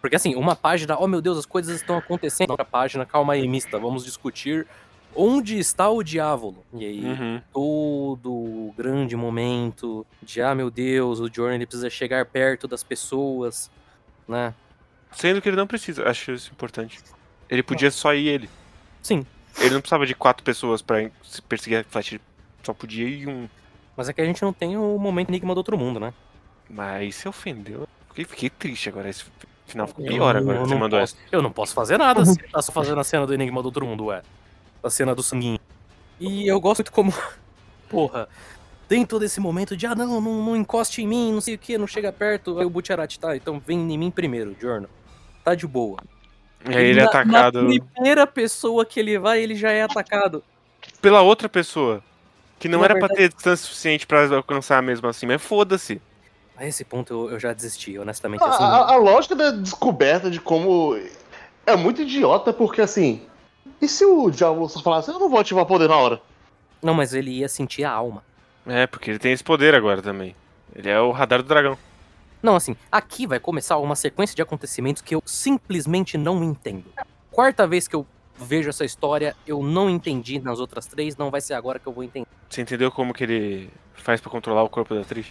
[0.00, 2.50] Porque assim, uma página, oh meu Deus, as coisas estão acontecendo.
[2.50, 4.66] Outra página, calma aí, mista, vamos discutir
[5.14, 6.64] onde está o diabo.
[6.74, 7.40] E aí, Uhum.
[7.52, 13.70] todo o grande momento de, ah meu Deus, o Jordan precisa chegar perto das pessoas,
[14.28, 14.54] né?
[15.12, 17.00] Sendo que ele não precisa, acho isso importante.
[17.48, 18.50] Ele podia só ir ele.
[19.02, 19.24] Sim,
[19.58, 22.20] Ele não precisava de quatro pessoas pra se perseguir a Flash, ele
[22.62, 23.48] só podia ir um.
[23.96, 26.12] mas é que a gente não tem o momento enigma do outro mundo, né?
[26.70, 27.88] Mas se ofendeu.
[28.18, 29.08] Fiquei, fiquei triste agora.
[29.08, 29.24] Esse
[29.66, 31.22] final ficou pior Eu agora não que você mandou posso- essa.
[31.30, 33.86] Eu não posso fazer nada se tá só fazendo a cena do Enigma do Outro
[33.86, 34.22] Mundo, ué.
[34.82, 35.58] A cena do sanguinho.
[36.18, 37.12] E eu gosto muito como.
[37.88, 38.28] Porra.
[38.88, 41.58] Tem todo esse momento de, ah, não, não, não encoste em mim, não sei o
[41.58, 42.58] que, não chega perto.
[42.58, 44.88] Aí o Butcherati, tá, então vem em mim primeiro, Jorno.
[45.44, 45.98] Tá de boa.
[46.68, 50.42] E aí ele é atacado Na primeira pessoa que ele vai, ele já é atacado.
[51.02, 52.02] pela outra pessoa.
[52.58, 56.00] Que não Na era pra verdade- ter distância suficiente pra alcançar mesmo assim, mas foda-se.
[56.58, 58.42] A esse ponto eu, eu já desisti, honestamente.
[58.42, 60.98] A, Assim, a- a lógica da descoberta de como.
[61.64, 63.22] É muito idiota, porque assim.
[63.80, 66.20] E se o diabo só falasse, eu não vou ativar poder na hora?
[66.82, 68.24] Não, mas ele ia sentir a alma.
[68.66, 70.34] É, porque ele tem esse poder agora também.
[70.74, 71.78] Ele é o radar do dragão.
[72.42, 76.86] Não, assim, aqui vai começar uma sequência de acontecimentos que eu simplesmente não entendo.
[77.30, 78.04] Quarta vez que eu
[78.36, 81.92] vejo essa história, eu não entendi nas outras três, não vai ser agora que eu
[81.92, 82.26] vou entender.
[82.48, 85.26] Você entendeu como que ele faz pra controlar o corpo da atriz?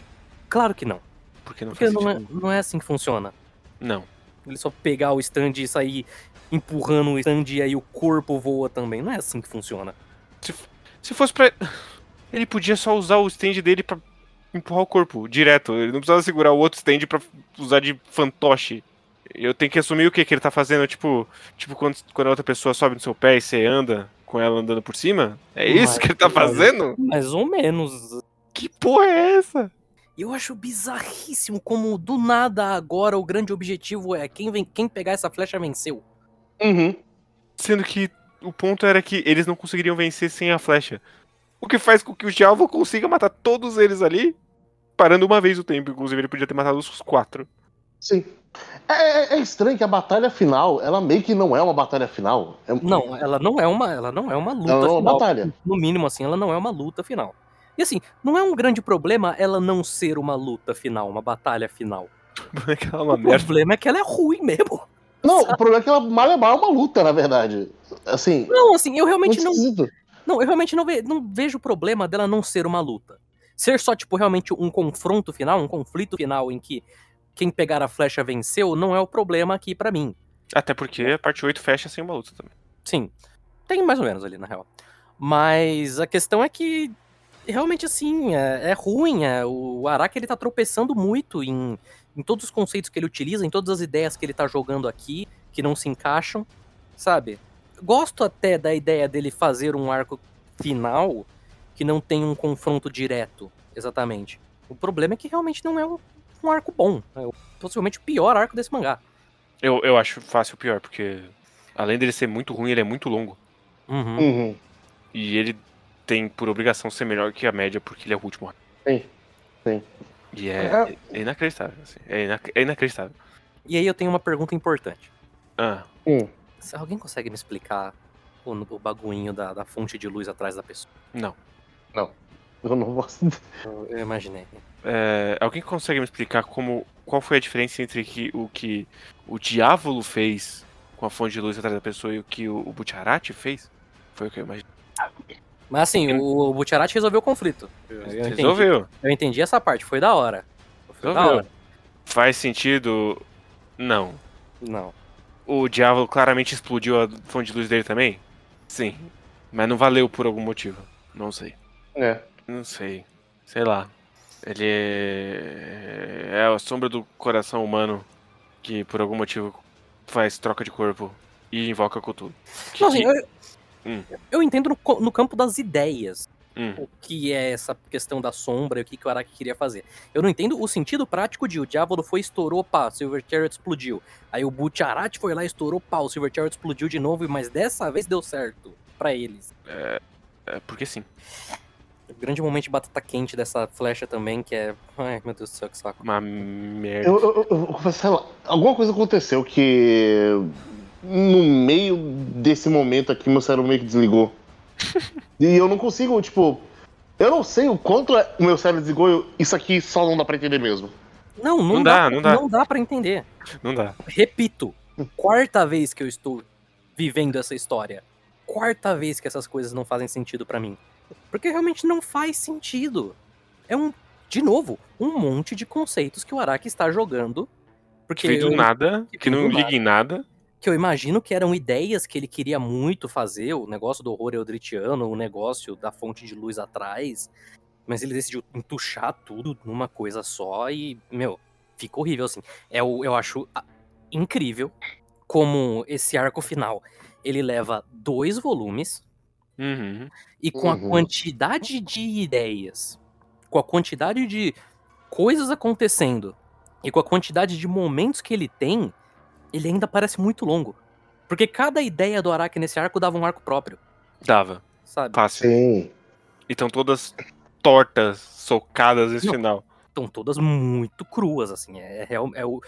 [0.50, 1.00] Claro que não,
[1.48, 3.34] Porque não porque não é, não é assim que funciona.
[3.80, 4.04] Não.
[4.46, 6.06] Ele só pegar o stand e sair
[6.52, 9.02] empurrando o stand e aí o corpo voa também.
[9.02, 9.96] Não é assim que funciona.
[11.02, 11.52] Se fosse pra.
[12.32, 13.98] Ele podia só usar o stand dele pra
[14.54, 15.74] empurrar o corpo direto.
[15.74, 17.22] Ele não precisava segurar o outro stand pra
[17.58, 18.84] usar de fantoche.
[19.34, 20.86] Eu tenho que assumir o que, que ele tá fazendo.
[20.88, 21.26] Tipo,
[21.58, 24.60] tipo quando, quando a outra pessoa sobe no seu pé e você anda com ela
[24.60, 25.40] andando por cima?
[25.56, 26.96] É isso Mas- que ele tá fazendo?
[26.98, 28.22] Mais ou menos.
[28.54, 29.72] Que porra é essa?
[30.18, 35.12] Eu acho bizarríssimo como do nada agora o grande objetivo é quem, vem, quem pegar
[35.12, 36.02] essa flecha venceu.
[36.62, 36.96] Uhum.
[37.56, 38.10] Sendo que
[38.42, 41.00] o ponto era que eles não conseguiriam vencer sem a flecha.
[41.62, 44.36] O que faz com que o Diabo consiga matar todos eles ali,
[44.96, 45.92] parando uma vez o tempo.
[45.92, 47.48] Inclusive, ele podia ter matado os quatro.
[48.00, 48.24] Sim.
[48.88, 52.08] É, é- é estranho que a batalha final, ela meio que não é uma batalha
[52.08, 52.60] final.
[52.68, 55.00] É- Não, ela não é uma, ela não é uma luta ela não é uma
[55.02, 55.20] final.
[55.20, 55.54] batalha.
[55.66, 57.36] No mínimo, assim, ela não é uma luta final.
[57.78, 61.70] E assim, não é um grande problema ela não ser uma luta final, uma batalha
[61.70, 62.10] final.
[62.94, 63.46] É uma o merda.
[63.46, 64.82] problema é que ela é ruim mesmo.
[65.24, 67.70] Não, o problema é que ela mal é mal uma luta, na verdade.
[68.06, 69.52] Assim, Não, assim, eu realmente não,
[70.26, 73.20] não, eu realmente não, ve- não vejo o problema dela não ser uma luta.
[73.56, 76.84] Ser só, tipo, realmente um confronto final, um conflito final em que
[77.34, 80.16] quem pegar a flecha venceu, não é o problema aqui pra mim.
[80.54, 82.54] Até porque a parte 8 fecha sem uma luta também.
[82.86, 83.10] Sim,
[83.68, 84.66] tem mais ou menos ali, na real.
[85.18, 86.92] Mas a questão é que,
[87.48, 89.24] realmente, assim, é, é ruim.
[89.24, 91.78] É, o Araki, ele tá tropeçando muito em,
[92.16, 94.88] em todos os conceitos que ele utiliza, em todas as ideias que ele tá jogando
[94.88, 96.46] aqui, que não se encaixam,
[96.96, 97.40] sabe?
[97.82, 100.20] Gosto até da ideia dele fazer um arco
[100.62, 101.26] final
[101.76, 104.40] que não tem um confronto direto, exatamente.
[104.68, 105.98] O problema é que realmente não é um,
[106.44, 107.02] um arco bom.
[107.16, 107.22] É
[107.60, 109.00] possivelmente o pior arco desse mangá.
[109.62, 111.24] Eu, eu acho fácil o pior, porque
[111.76, 113.38] além dele ser muito ruim, ele é muito longo.
[113.88, 114.18] Uhum.
[114.18, 114.56] Uhum.
[115.14, 115.56] E ele
[116.08, 118.52] tem por obrigação ser melhor que a média, porque ele é o último.
[118.88, 119.04] Sim,
[119.64, 119.84] sim.
[120.34, 121.76] E é, é inacreditável.
[121.84, 122.00] assim.
[122.08, 123.16] É, inac- é inacreditável.
[123.66, 125.12] E aí eu tenho uma pergunta importante.
[125.58, 126.28] Ah, Hum.
[126.60, 127.94] Se alguém consegue me explicar
[128.46, 130.92] o, o baguinho da, da fonte de luz atrás da pessoa?
[131.14, 131.36] não.
[132.64, 133.08] Eu não vou.
[133.64, 134.46] Eu, imaginei.
[134.84, 138.88] É, alguém consegue me explicar como qual foi a diferença entre que, o que
[139.28, 140.66] o Diávolo fez
[140.98, 142.76] com a fonte de luz atrás da pessoa e o que o, o
[143.34, 143.70] fez?
[144.16, 144.72] Foi o que eu imaginei.
[145.70, 147.70] Mas assim, o, o Butcherati resolveu o conflito.
[147.90, 148.36] Eu, eu entendi.
[148.36, 148.88] Resolveu.
[149.04, 150.46] Eu entendi essa parte, foi da hora.
[150.94, 151.38] Foi da Resolveu.
[151.40, 151.48] hora.
[152.06, 153.22] Faz sentido?
[153.78, 154.14] Não.
[154.62, 154.94] Não.
[155.46, 158.20] O Diávolo claramente explodiu a fonte de luz dele também?
[158.68, 158.96] Sim.
[159.52, 160.82] Mas não valeu por algum motivo.
[161.14, 161.54] Não sei.
[161.96, 162.20] É.
[162.48, 163.06] Não sei.
[163.46, 163.90] Sei lá.
[164.46, 166.30] Ele é...
[166.32, 168.04] é a sombra do coração humano
[168.62, 169.54] que por algum motivo
[170.06, 171.14] faz troca de corpo
[171.52, 172.34] e invoca Cthulhu.
[172.74, 173.28] Que- Não, assim, que- eu,
[173.88, 174.04] Hum.
[174.32, 176.28] eu entendo no, no campo das ideias
[176.60, 176.74] Hum.
[176.76, 179.86] o que é essa questão da sombra e o que, que o Araki queria fazer.
[180.12, 184.02] Eu não entendo o sentido prático de o Diávolo foi, estourou, pá, Silver Chariot explodiu.
[184.32, 187.92] Aí o Butcherati foi lá, estourou, pá, o Silver Chariot explodiu de novo, mas dessa
[187.92, 189.54] vez deu certo pra eles.
[189.68, 190.02] É,
[190.66, 191.04] porque sim.
[192.10, 194.74] O grande momento de batata quente dessa flecha também, que é.
[194.98, 196.02] Ai, meu Deus do céu, que saco.
[196.02, 197.08] Uma merda.
[197.08, 200.32] Eu, eu, eu, confessar, lá, alguma coisa aconteceu que
[201.08, 201.96] no meio
[202.36, 204.34] desse momento aqui meu cérebro meio que desligou.
[205.40, 206.60] e eu não consigo, tipo,
[207.18, 210.18] eu não sei o quanto é- o meu cérebro desligou, eu- isso aqui só não
[210.18, 210.90] dá pra entender mesmo.
[211.42, 212.34] Não, não, Não dá, dá, não dá.
[212.36, 213.24] Não dá pra entender.
[213.62, 213.94] Não dá.
[214.08, 214.74] Repito,
[215.16, 216.44] quarta vez que eu estou
[216.96, 218.04] vivendo essa história.
[218.46, 220.76] Quarta vez que essas coisas não fazem sentido pra mim.
[221.30, 223.16] Porque realmente não faz sentido.
[223.70, 223.94] É um,
[224.30, 227.48] de novo, um monte de conceitos que o Araki está jogando.
[228.08, 230.26] Porque eu, nada, que que não liga em nada.
[230.60, 234.34] Que eu imagino que eram ideias que ele queria muito fazer, o negócio do horror
[234.34, 237.30] eldritiano, o negócio da fonte de luz atrás.
[237.86, 241.40] Mas ele decidiu entuchar tudo numa coisa só e, meu,
[241.78, 242.42] fica horrível assim.
[242.70, 243.64] É o, eu acho ah,
[244.12, 244.72] incrível
[245.28, 246.82] como esse arco final
[247.24, 249.06] ele leva dois volumes
[249.60, 250.08] Uhum.
[250.42, 250.90] e com a Uhum.
[250.90, 253.00] quantidade de ideias,
[253.50, 254.54] com a quantidade de
[255.10, 256.36] coisas acontecendo
[256.84, 258.94] e com a quantidade de momentos que ele tem,
[259.52, 260.76] ele ainda parece muito longo.
[261.28, 263.78] Porque cada ideia do Araki nesse arco dava um arco próprio,
[264.26, 264.64] Dava.
[264.86, 265.14] sabe?
[265.14, 265.50] Fácil.
[265.50, 265.92] Sim.
[266.48, 267.14] E estão todas
[267.62, 269.34] tortas, socadas esse Não.
[269.34, 269.64] final.
[269.90, 271.80] Estão todas muito cruas, assim.
[271.80, 272.62] É, real, é, o,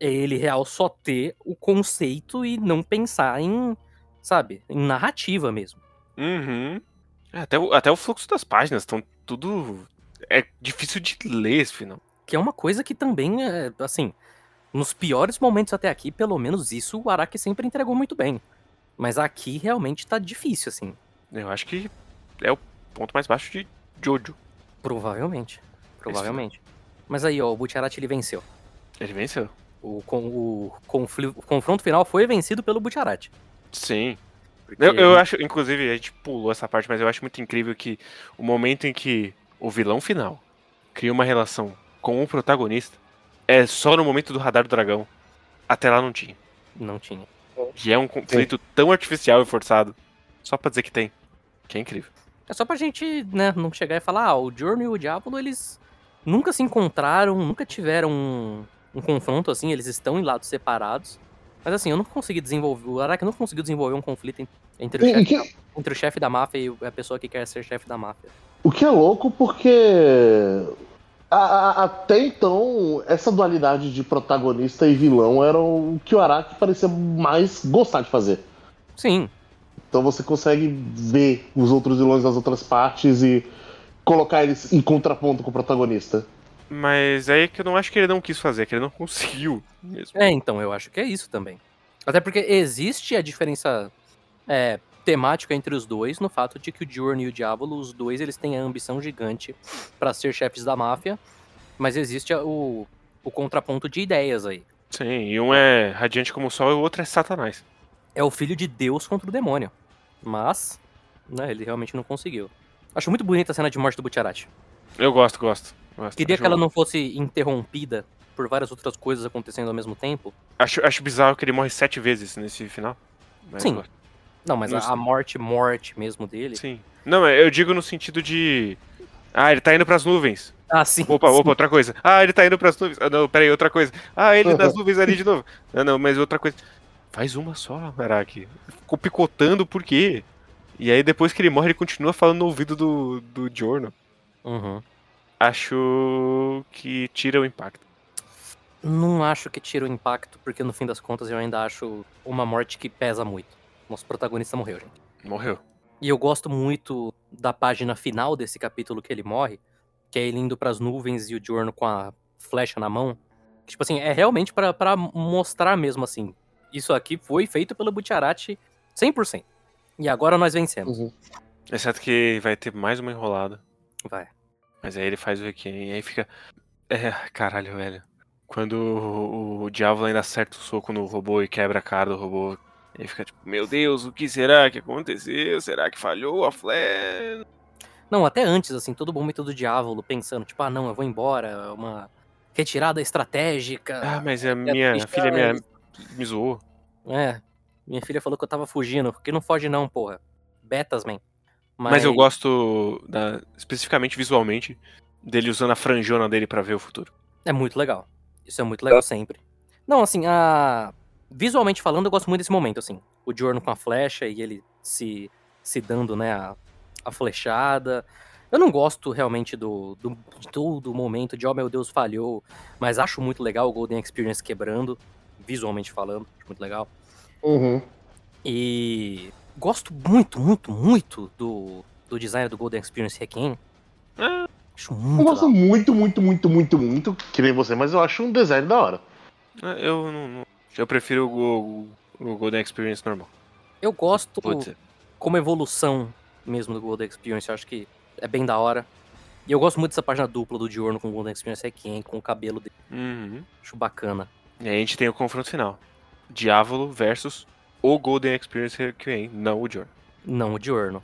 [0.00, 3.76] é ele real só ter o conceito e não pensar em,
[4.20, 5.80] sabe, em narrativa mesmo.
[6.16, 6.80] Uhum.
[7.32, 9.86] É, Até o, até o fluxo das páginas estão tudo.
[10.28, 12.00] É difícil de ler esse final.
[12.26, 14.12] Que é uma coisa que também, é, assim,
[14.72, 18.40] nos piores momentos até aqui, pelo menos isso o Araki sempre entregou muito bem.
[18.96, 20.94] Mas aqui realmente tá difícil, assim.
[21.32, 21.90] Eu acho que
[22.42, 22.58] é o
[22.92, 23.66] ponto mais baixo de
[24.02, 24.34] Jojo.
[24.82, 25.60] Provavelmente.
[25.98, 26.60] Provavelmente.
[27.08, 28.42] Mas aí, ó, o Butcherati ele venceu.
[29.00, 29.48] Ele venceu.
[29.82, 33.30] O, con- o, confli- o confronto final foi vencido pelo Butcherati.
[33.72, 34.16] Sim.
[34.66, 37.74] Porque- Eu, eu acho, inclusive, a gente pulou essa parte, mas eu acho muito incrível
[37.74, 37.98] que
[38.36, 40.42] o momento em que o vilão final
[40.94, 42.96] cria uma relação com o protagonista
[43.50, 45.06] é só no momento do radar do dragão.
[45.68, 46.36] Até lá não tinha.
[46.76, 47.26] Não tinha.
[47.84, 49.94] E é um conflito tão artificial e forçado.
[50.42, 51.10] Só pra dizer que tem.
[51.68, 52.10] Que é incrível.
[52.48, 55.38] É só pra gente, né, não chegar e falar, ah, o Journey e o Diablo,
[55.38, 55.78] eles
[56.26, 61.18] nunca se encontraram, nunca tiveram um, um confronto assim, eles estão em lados separados.
[61.64, 62.88] Mas assim, eu não consegui desenvolver.
[62.88, 64.48] O Araki não conseguiu desenvolver um conflito en-
[64.80, 65.44] entre o chefe que- da,
[65.78, 68.30] entre o chefe da máfia e a pessoa que quer ser chefe da máfia.
[68.64, 69.70] O que é louco porque
[71.30, 76.56] a- a- até então essa dualidade de protagonista e vilão era o que o Araki
[76.56, 78.40] parecia mais gostar de fazer.
[78.96, 79.28] Sim,
[79.88, 83.44] Então você consegue ver os outros vilões das outras partes e
[84.04, 86.24] colocar eles em contraponto com o protagonista.
[86.68, 88.82] Mas aí é que eu não acho que ele não quis fazer, é que ele
[88.82, 90.20] não conseguiu mesmo.
[90.20, 91.58] É, então, eu acho que é isso também.
[92.06, 93.90] Até porque existe a diferença
[94.48, 94.78] é,
[95.10, 98.20] temática entre os dois no fato de que o Diurno e o Diablo, os dois,
[98.20, 99.56] eles têm a ambição gigante
[99.98, 101.18] pra ser chefes da máfia,
[101.76, 102.86] mas existe o,
[103.24, 104.62] o contraponto de ideias aí.
[104.88, 107.64] Sim, e um é radiante como o sol e o outro é Satanás.
[108.14, 109.68] É o filho de Deus contra o demônio.
[110.22, 110.78] Mas,
[111.28, 112.48] né, ele realmente não conseguiu.
[112.94, 114.48] Acho muito bonita a cena de morte do Butcherati.
[114.96, 115.74] Eu gosto, gosto.
[115.96, 116.16] gosto.
[116.16, 118.04] Queria acho, que ela não fosse interrompida
[118.36, 120.32] por várias outras coisas acontecendo ao mesmo tempo.
[120.56, 122.96] Acho, acho bizarro que ele morre sete vezes nesse final.
[123.58, 123.74] Sim.
[123.74, 123.99] gosto.
[124.46, 126.56] Não, mas a, morte, morte mesmo dele.
[126.56, 126.80] Sim.
[127.04, 128.76] Não, eu digo no sentido de.
[129.32, 130.52] Ah, ele tá indo pras nuvens.
[130.68, 131.04] Ah, sim.
[131.08, 131.38] Opa, sim.
[131.38, 131.94] opa, outra coisa.
[132.02, 132.98] Ah, ele tá indo pras nuvens.
[133.00, 133.92] Ah, não, peraí, outra coisa.
[134.16, 135.44] Ah, ele nas nuvens ali de novo.
[135.72, 136.56] Não, não, mas outra coisa.
[137.12, 138.46] Faz uma só, Araki.
[138.68, 140.22] Ficou picotando por quê?
[140.78, 143.92] E aí depois que ele morre, ele continua falando no ouvido do, do Giorno.
[144.44, 144.80] Uhum.
[145.38, 147.84] Acho que tira o impacto.
[148.82, 152.46] Não acho que tira o impacto, porque no fim das contas eu ainda acho uma
[152.46, 153.59] morte que pesa muito.
[153.90, 155.02] Nosso protagonista morreu, gente.
[155.24, 155.58] Morreu.
[156.00, 159.58] E eu gosto muito da página final desse capítulo que ele morre,
[160.10, 163.18] que é ele indo pras nuvens e o Giorno com a flecha na mão.
[163.66, 166.32] Que, tipo assim, é realmente pra pra mostrar mesmo assim.
[166.72, 168.56] Isso aqui foi feito pelo Butcherati
[168.96, 169.44] 100%.
[169.98, 170.98] E agora nós vencemos.
[170.98, 171.12] Uhum.
[171.70, 173.60] Exceto que vai ter mais uma enrolada.
[174.08, 174.28] Vai.
[174.80, 176.28] Mas aí ele faz o Requiem e aí fica.
[176.88, 178.02] É, caralho, velho.
[178.46, 182.16] Quando o, o Diablo ainda acerta o soco no robô e quebra a cara do
[182.16, 182.56] robô.
[183.00, 185.58] Aí fica tipo, meu Deus, o que será que aconteceu?
[185.62, 187.46] Será que falhou a Flash?
[188.10, 191.72] Não, até antes, assim, todo momento do diabo pensando, tipo, ah, não, eu vou embora,
[191.72, 192.10] uma
[192.52, 194.02] retirada estratégica.
[194.04, 196.60] Ah, mas a é minha triste, filha ah, me, zoou.
[197.06, 197.40] É.
[197.86, 199.12] Minha filha falou que eu tava fugindo.
[199.14, 200.20] Porque não foge, não, porra.
[200.62, 201.20] Betas, man.
[201.78, 202.04] Mas...
[202.04, 204.78] eu gosto da, especificamente visualmente
[205.22, 207.12] dele usando a franjona dele pra ver o futuro.
[207.46, 208.06] É muito legal.
[208.44, 209.40] Isso é muito legal sempre.
[209.86, 210.92] Não, assim, a...
[211.30, 213.00] visualmente falando, eu gosto muito desse momento, assim.
[213.24, 215.30] O Jorno com a flecha e ele se,
[215.62, 216.56] se dando, né, a,
[217.04, 218.04] a flechada.
[218.50, 222.42] Eu não gosto realmente do, do, de todo o momento de, oh meu Deus, falhou.
[222.80, 224.98] Mas acho muito legal o Golden Experience quebrando,
[225.46, 226.26] visualmente falando.
[226.38, 226.88] Acho muito legal.
[227.42, 227.80] Uhum.
[228.44, 233.56] E gosto muito, muito, muito do, do design do Golden Experience Requiem.
[234.18, 234.48] Ah.
[234.74, 235.66] Acho Eu muito gosto legal.
[235.66, 239.00] muito, muito, muito, muito, muito, que nem você, mas eu acho um design da hora.
[239.62, 240.28] Ah, Eu não.
[240.28, 240.49] não-
[240.80, 243.28] eu prefiro o, o, o Golden Experience normal.
[243.82, 244.40] Eu gosto
[245.18, 246.12] como evolução
[246.44, 247.48] mesmo do Golden Experience.
[247.48, 248.86] Eu acho que é bem da hora.
[249.46, 252.16] E eu gosto muito dessa página dupla do Diorno com o Golden Experience Requiem, com
[252.16, 252.74] o cabelo dele.
[252.90, 253.42] Uhum.
[253.62, 254.26] Acho bacana.
[254.58, 255.78] E aí a gente tem o confronto final.
[256.30, 257.46] Diávolo versus
[257.82, 259.90] o Golden Experience Requiem, não o Jordan.
[260.24, 261.02] Não o Diorno.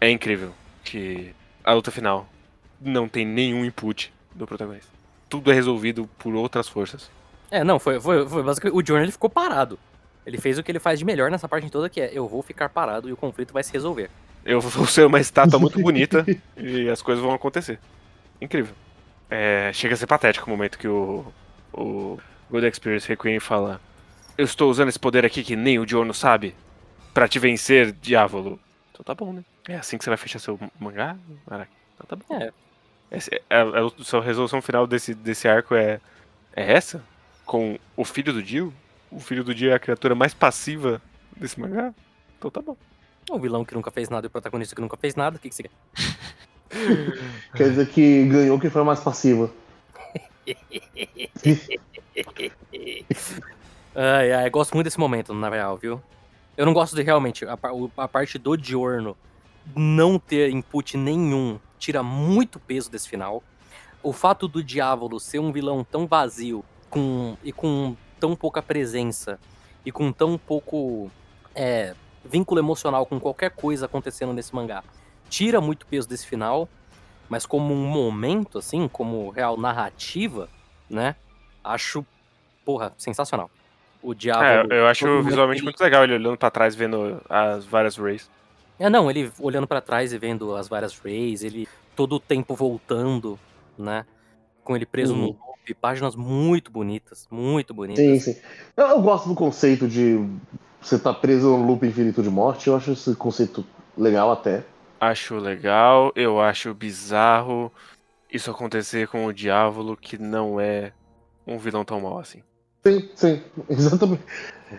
[0.00, 0.52] É incrível
[0.84, 2.28] que a luta final
[2.80, 4.90] não tem nenhum input do protagonista.
[5.28, 7.10] Tudo é resolvido por outras forças.
[7.50, 8.76] É, não, foi, foi, foi basicamente.
[8.76, 9.78] O Diorno ele ficou parado.
[10.26, 12.42] Ele fez o que ele faz de melhor nessa parte toda, que é eu vou
[12.42, 14.10] ficar parado e o conflito vai se resolver.
[14.44, 16.24] Eu vou ser uma estátua muito bonita
[16.56, 17.78] e as coisas vão acontecer.
[18.40, 18.74] Incrível.
[19.30, 21.24] É, chega a ser patético o momento que o,
[21.72, 22.18] o
[22.50, 23.80] Golden Experience Requiem fala:
[24.36, 26.54] Eu estou usando esse poder aqui que nem o Diorno sabe
[27.14, 28.58] pra te vencer, Diávolo.
[28.92, 29.42] Então tá bom, né?
[29.68, 31.16] É assim que você vai fechar seu mangá?
[31.48, 31.72] Araki?
[31.94, 32.40] Então tá bom.
[32.42, 32.52] É.
[33.10, 36.00] Esse- é- a, a sua resolução final desse, desse arco é,
[36.54, 37.02] é essa?
[37.50, 38.72] Com o filho do Dio?
[39.10, 41.02] O filho do Dio é a criatura mais passiva
[41.36, 41.92] desse mangá?
[42.38, 42.76] Então tá bom.
[43.28, 45.48] O vilão que nunca fez nada e o protagonista que nunca fez nada, o que,
[45.48, 45.70] que você quer?
[47.56, 49.52] Quer dizer que ganhou quem foi mais passiva.
[53.96, 56.00] Ai, ai, gosto muito desse momento, na real, viu?
[56.56, 57.44] Eu não gosto de realmente.
[57.46, 57.58] A,
[57.96, 59.16] a parte do Diorno
[59.74, 63.42] não ter input nenhum tira muito peso desse final.
[64.04, 69.38] O fato do Diávolo ser um vilão tão vazio com, e com tão pouca presença
[69.86, 71.10] e com tão pouco
[71.54, 74.82] é, vínculo emocional com qualquer coisa acontecendo nesse mangá
[75.28, 76.68] tira muito peso desse final.
[77.28, 80.48] Mas como um momento, assim, como real narrativa,
[80.90, 81.14] né?
[81.62, 82.04] Acho,
[82.64, 83.48] porra, sensacional.
[84.02, 84.74] O É, Diávolo.
[84.74, 88.28] eu acho visualmente ele- muito legal ele olhando pra trás, vendo as várias rays.
[88.80, 92.56] É, não, ele olhando pra trás e vendo as várias rays, ele todo o tempo
[92.56, 93.38] voltando,
[93.78, 94.04] né?
[94.64, 98.04] Com ele preso no Loop, páginas muito bonitas, muito bonitas.
[98.04, 98.40] Sim, sim.
[98.76, 100.18] Eu, eu gosto do conceito de
[100.80, 102.68] você estar preso no loop infinito de morte.
[102.68, 103.64] Eu acho esse conceito
[103.96, 104.64] legal até.
[105.00, 107.72] Acho legal, eu acho bizarro
[108.30, 110.92] isso acontecer com o Diávolo, que não é
[111.46, 112.42] um vilão tão mau assim.
[112.86, 114.22] Sim, sim, exatamente.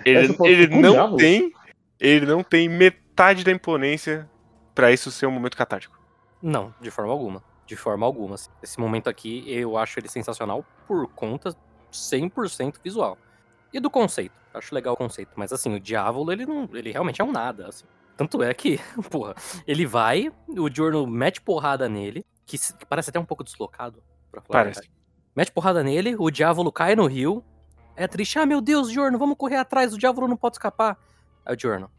[0.06, 1.54] Ele, ele não tem.
[2.00, 4.28] Ele não tem metade da imponência
[4.74, 6.00] pra isso ser um momento catártico.
[6.42, 7.44] Não, de forma alguma.
[7.72, 8.36] De forma alguma.
[8.36, 8.50] assim.
[8.62, 11.56] Esse momento aqui, eu acho ele sensacional por conta
[11.90, 13.18] 100% visual.
[13.72, 14.36] E do conceito.
[14.54, 15.32] Acho legal o conceito.
[15.38, 16.68] Mas assim, o Diávolo, ele não.
[16.74, 17.86] Ele realmente é um nada, assim.
[18.18, 18.78] Tanto é que,
[19.10, 24.04] porra, ele vai, o Diorno mete porrada nele, que, que parece até um pouco deslocado,
[24.30, 24.90] pra falar Parece.
[25.34, 27.42] Mete porrada nele, o Diávolo cai no rio.
[27.96, 31.00] É triste, ah, meu Deus, Diorno, vamos correr atrás, o Diávolo não pode escapar.
[31.46, 31.90] Aí o Diorno,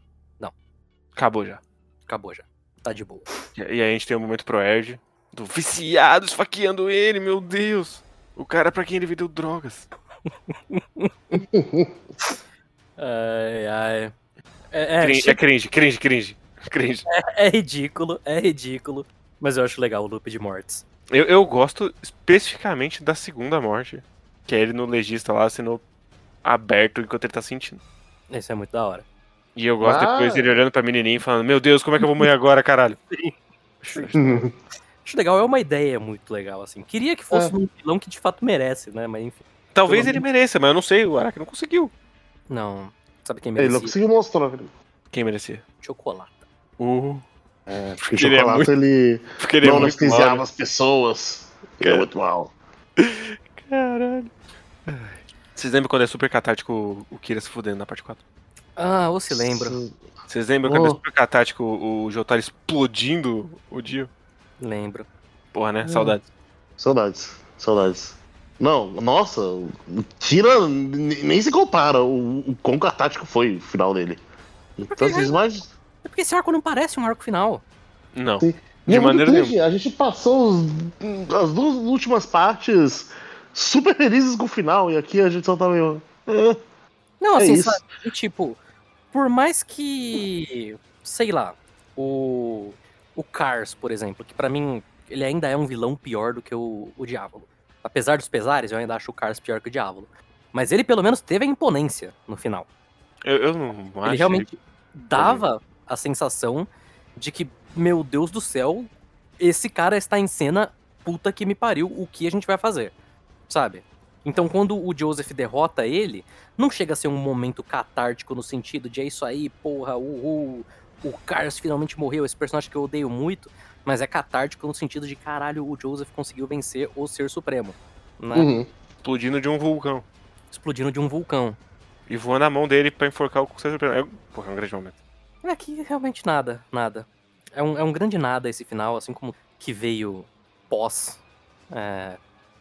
[1.16, 1.60] Acabou já.
[2.04, 2.44] acabou já.
[2.82, 3.22] Tá de boa.
[3.56, 5.00] E aí a gente tem o momento pro Erd,
[5.32, 8.02] do viciado esfaqueando ele, meu Deus.
[8.36, 9.88] O cara pra quem ele vendeu drogas.
[12.96, 14.12] Ai, ai.
[14.70, 16.36] É, é, Crin- chega- é cringe, cringe, cringe.
[16.70, 17.04] Cringe.
[17.36, 19.04] É ridículo, é ridículo.
[19.40, 20.86] Mas eu acho legal o loop de mortes.
[21.10, 24.00] Eu, eu gosto especificamente da segunda morte.
[24.46, 25.80] Que é ele no legista lá sendo
[26.42, 27.80] aberto enquanto ele tá sentindo.
[28.30, 29.04] Esse é muito da hora.
[29.54, 30.12] E eu gosto Ah.
[30.12, 32.30] depois dele olhando pra menininha e falando: Meu Deus, como é que eu vou morrer
[32.30, 32.96] agora, caralho?
[35.04, 36.82] Acho legal, é uma ideia muito legal, assim.
[36.82, 39.06] Queria que fosse um vilão que de fato merece, né?
[39.06, 39.44] Mas enfim.
[39.74, 41.04] Talvez ele mereça, mas eu não sei.
[41.06, 41.90] O Araki não conseguiu.
[42.48, 42.92] Não.
[43.24, 43.72] Sabe quem Ele merecia?
[43.74, 44.50] não conseguiu mostrar.
[45.10, 45.62] Quem merecia?
[45.80, 46.30] Chocolate.
[46.78, 47.18] Uh,
[47.64, 50.36] É, Porque porque o ele é chocolate muito- ele porque ele não é anestesiava mal,
[50.38, 50.42] né?
[50.42, 51.52] as pessoas.
[51.80, 52.52] Ele é muito mal.
[53.68, 54.30] Caralho.
[55.54, 58.24] Vocês lembram quando é super catártico o- Kira se fudendo na parte 4?
[58.74, 59.70] Ah, ou se lembra.
[60.26, 60.94] Vocês lembram quando é Oh.
[60.94, 64.08] super catártico o Jotaro explodindo o Dio?
[64.62, 65.06] Lembro.
[65.52, 65.84] Porra, né?
[65.84, 65.88] Hum.
[65.88, 66.32] Saudades.
[66.76, 68.14] Saudades, saudades.
[68.58, 69.40] Não, nossa,
[70.68, 74.18] n- nem se compara o, o quão catártico foi o final dele.
[74.78, 75.66] Então, Porque- vocês imaginam.
[76.04, 77.60] É porque esse arco não parece um arco final.
[78.14, 78.38] Não.
[78.40, 78.54] Sim.
[78.86, 80.64] De é maneira triste, A gente passou os-
[81.34, 83.10] as duas últimas partes
[83.52, 86.00] super felizes com o final, e aqui a gente só tá meio.
[86.26, 86.56] "É".
[87.20, 87.70] Não, É assim, isso.
[87.70, 88.10] sabe?
[88.12, 88.56] Tipo,
[89.12, 90.76] por mais que.
[91.02, 91.54] Sei lá,
[91.96, 92.72] o.
[93.14, 96.54] O Cars, por exemplo, que pra mim ele ainda é um vilão pior do que
[96.54, 97.46] o, o Diávolo.
[97.84, 100.08] Apesar dos pesares, eu ainda acho o Cars pior que o Diávolo.
[100.52, 102.66] Mas ele pelo menos teve a imponência no final.
[103.24, 104.10] Eu, eu não acho.
[104.10, 104.58] ele realmente
[104.94, 106.66] dava a sensação
[107.16, 108.84] de que, meu Deus do céu,
[109.38, 110.72] esse cara está em cena,
[111.04, 112.92] puta que me pariu, o que a gente vai fazer?
[113.48, 113.82] Sabe?
[114.24, 116.24] Então, quando o Joseph derrota ele,
[116.56, 120.64] não chega a ser um momento catártico no sentido de é isso aí, porra, uhul,
[121.04, 123.50] o Cars finalmente morreu, esse personagem que eu odeio muito,
[123.84, 127.74] mas é catártico no sentido de caralho, o Joseph conseguiu vencer o Ser Supremo,
[128.20, 128.36] né?
[128.36, 128.66] Uhum.
[128.96, 130.02] Explodindo de um vulcão.
[130.50, 131.56] Explodindo de um vulcão.
[132.08, 133.94] E voando a mão dele pra enforcar o César Supremo.
[133.94, 134.94] É, porra, é um grande momento.
[135.44, 137.06] Aqui realmente nada, nada.
[137.54, 140.24] É um, é um grande nada esse final, assim como que veio
[140.68, 141.18] pós
[141.70, 142.16] é,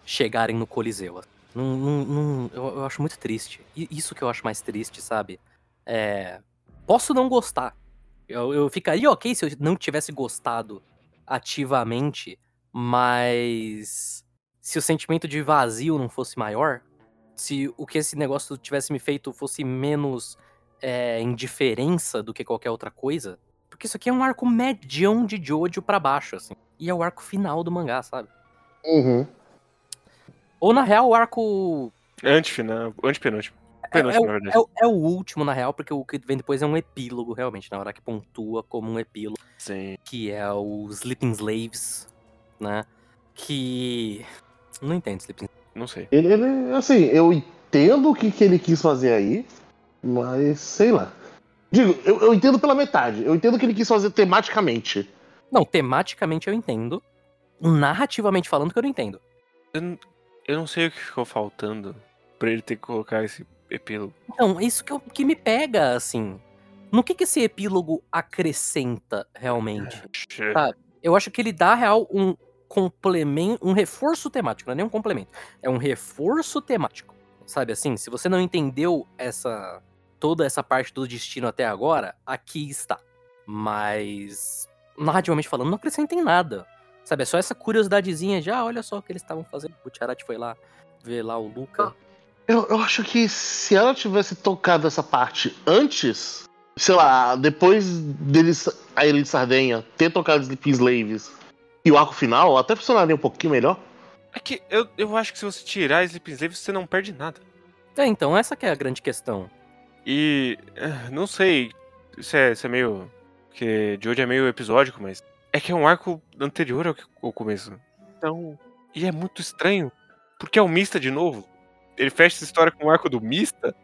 [0.06, 1.22] chegarem no Coliseu.
[1.54, 3.62] Não, não- não- eu, eu acho muito triste.
[3.76, 5.39] E isso que eu acho mais triste, sabe?
[5.86, 6.39] É,
[6.88, 7.76] posso não gostar.
[8.32, 10.82] Eu, eu ficaria ok se eu não tivesse gostado
[11.26, 12.40] ativamente,
[12.72, 14.26] mas
[14.60, 16.82] se o sentimento de vazio não fosse maior,
[17.36, 20.38] se o que esse negócio tivesse me feito fosse menos
[20.82, 23.40] é, indiferença do que qualquer outra coisa.
[23.70, 26.54] Porque isso aqui é um arco medião de Jojo pra baixo, assim.
[26.80, 28.30] E é o arco final do mangá, sabe?
[28.86, 29.26] Uhum.
[30.60, 31.92] Ou na real, o arco.
[32.24, 33.58] Antefinal, antepenúltimo.
[33.94, 34.16] É, é
[34.56, 37.34] é o- é o último, na real, porque o que vem depois é um epílogo,
[37.34, 39.98] realmente, na hora que pontua como um epílogo, Sim.
[40.06, 42.08] que é o Sleeping Slaves,
[42.60, 42.86] né?
[43.36, 44.26] Que.
[44.82, 46.08] Não entendo Sleeping Não sei.
[46.12, 49.46] Ele, ele, assim, eu entendo o que, que ele quis fazer aí,
[50.04, 51.12] mas sei lá.
[51.70, 53.24] Digo, eu, eu entendo pela metade.
[53.24, 55.10] Eu entendo o que ele quis fazer tematicamente.
[55.52, 57.02] Não, tematicamente eu entendo.
[57.60, 59.22] Narrativamente falando que eu não entendo.
[59.74, 60.00] Eu, não-
[60.48, 61.96] eu não sei o que ficou faltando
[62.39, 64.13] pra ele ter que colocar esse epílogo.
[64.34, 66.39] Então, isso que, eu- que me pega, assim.
[66.91, 70.03] No que, que esse epílogo acrescenta realmente?
[70.53, 70.74] Tá.
[71.01, 72.36] Eu acho que ele dá, real, um
[72.67, 75.32] complemento, um reforço temático, não é nem um complemento.
[75.61, 77.15] É um reforço temático.
[77.45, 77.97] Sabe assim?
[77.97, 79.82] Se você não entendeu essa.
[80.19, 82.99] toda essa parte do destino até agora, aqui está.
[83.45, 84.69] Mas.
[84.97, 86.65] Narrativamente falando, não acrescenta em nada.
[87.03, 87.24] Sabe?
[87.24, 89.74] É só essa curiosidadezinha de, ah, olha só o que eles estavam fazendo.
[89.84, 90.55] O Tiarat foi lá
[91.03, 91.93] ver lá o Luca.
[92.52, 96.43] Eu, eu acho que se ela tivesse tocado essa parte antes,
[96.76, 101.32] sei lá, depois deles, a Elite Sardenha ter tocado Sleeping Slaves
[101.86, 103.80] e o arco final, até funcionaria um pouquinho melhor.
[104.34, 107.39] É que eu, eu acho que se você tirar Sleeping Slave, você não perde nada.
[107.97, 109.49] É, então, essa que é a grande questão.
[110.06, 110.58] E.
[110.76, 111.72] eh, Não sei.
[112.18, 113.10] Isso é, isso é meio.
[113.49, 115.22] Porque de hoje é meio episódico, mas.
[115.54, 117.74] É que é um arco anterior ao, que- ao começo.
[118.18, 118.58] Então.
[118.95, 119.91] E é muito estranho.
[120.39, 121.47] Porque é o Mista de novo.
[122.02, 123.76] Ele fecha essa história com o arco do Mista.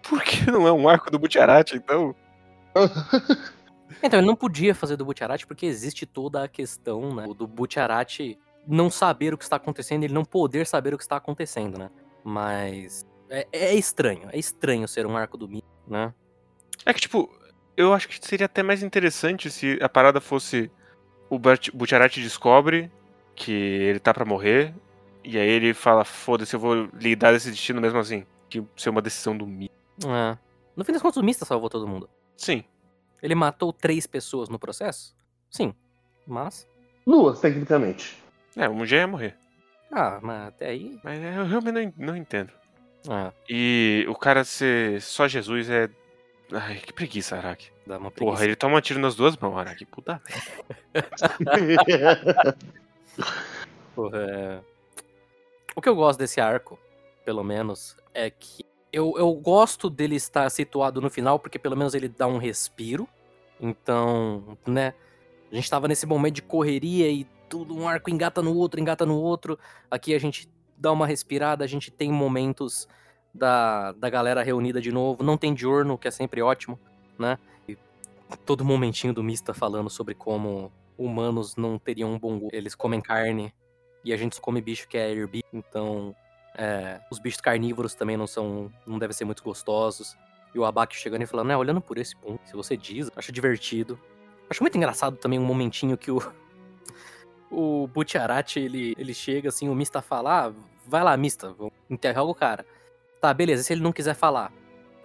[0.00, 2.14] Por que não é um arco do Butcherati, então?
[4.02, 7.26] Então, ele não podia fazer do Butcherati porque existe toda a questão, né?
[7.36, 11.16] Do Butcherati não saber o que está acontecendo, ele não poder saber o que está
[11.16, 11.90] acontecendo, né?
[12.22, 13.06] Mas.
[13.28, 16.12] É, é estranho, é estranho ser um arco do mito, né?
[16.84, 17.30] É que, tipo,
[17.76, 20.70] eu acho que seria até mais interessante se a parada fosse
[21.28, 22.90] o Butcherati descobre
[23.34, 24.74] que ele tá pra morrer,
[25.24, 28.26] e aí ele fala, foda-se, eu vou lidar desse destino mesmo assim.
[28.48, 29.70] Que ser uma decisão do Mi.
[30.04, 30.36] É.
[30.76, 32.08] No fim das contas, o Mista salvou todo mundo.
[32.36, 32.62] Sim.
[33.22, 35.16] Ele matou três pessoas no processo?
[35.50, 35.74] Sim.
[36.26, 36.68] Mas.
[37.06, 38.22] Duas, tecnicamente.
[38.56, 39.36] É, o Mugen ia morrer.
[39.90, 40.98] Ah, mas até aí.
[41.02, 42.52] Mas eu realmente não, não entendo.
[43.08, 45.88] Ah, E o cara ser só Jesus é.
[46.52, 47.70] Ai, que preguiça, Araki.
[47.86, 48.32] dá uma preguiça.
[48.36, 49.86] Porra, ele toma tiro nas duas mãos, Araki.
[49.86, 50.20] Puta.
[53.94, 54.73] Porra, é...
[55.76, 56.78] O que eu gosto desse arco,
[57.24, 61.94] pelo menos, é que eu, eu gosto dele estar situado no final, porque pelo menos
[61.94, 63.08] ele dá um respiro.
[63.60, 64.94] Então, né?
[65.50, 69.04] A gente tava nesse momento de correria e tudo, um arco engata no outro, engata
[69.04, 69.58] no outro.
[69.90, 72.88] Aqui a gente dá uma respirada, a gente tem momentos
[73.32, 75.24] da, da galera reunida de novo.
[75.24, 76.78] Não tem diurno, que é sempre ótimo,
[77.18, 77.36] né?
[77.68, 77.76] E
[78.44, 82.54] todo momentinho do Mista falando sobre como humanos não teriam um bom gosto.
[82.54, 83.52] Eles comem carne
[84.04, 86.14] e a gente come bicho que é herbívoro, então
[86.56, 90.16] é, os bichos carnívoros também não são, não devem ser muito gostosos.
[90.54, 93.32] E o Abaque chegando e falando, né, olhando por esse ponto, se você diz, acho
[93.32, 93.98] divertido.
[94.48, 96.20] Acho muito engraçado também um momentinho que o
[97.50, 100.52] o Butcherati, ele, ele chega assim, o Mista fala, ah,
[100.86, 101.54] vai lá, Mista,
[101.88, 102.66] interroga o cara.
[103.20, 104.52] Tá, beleza, e se ele não quiser falar?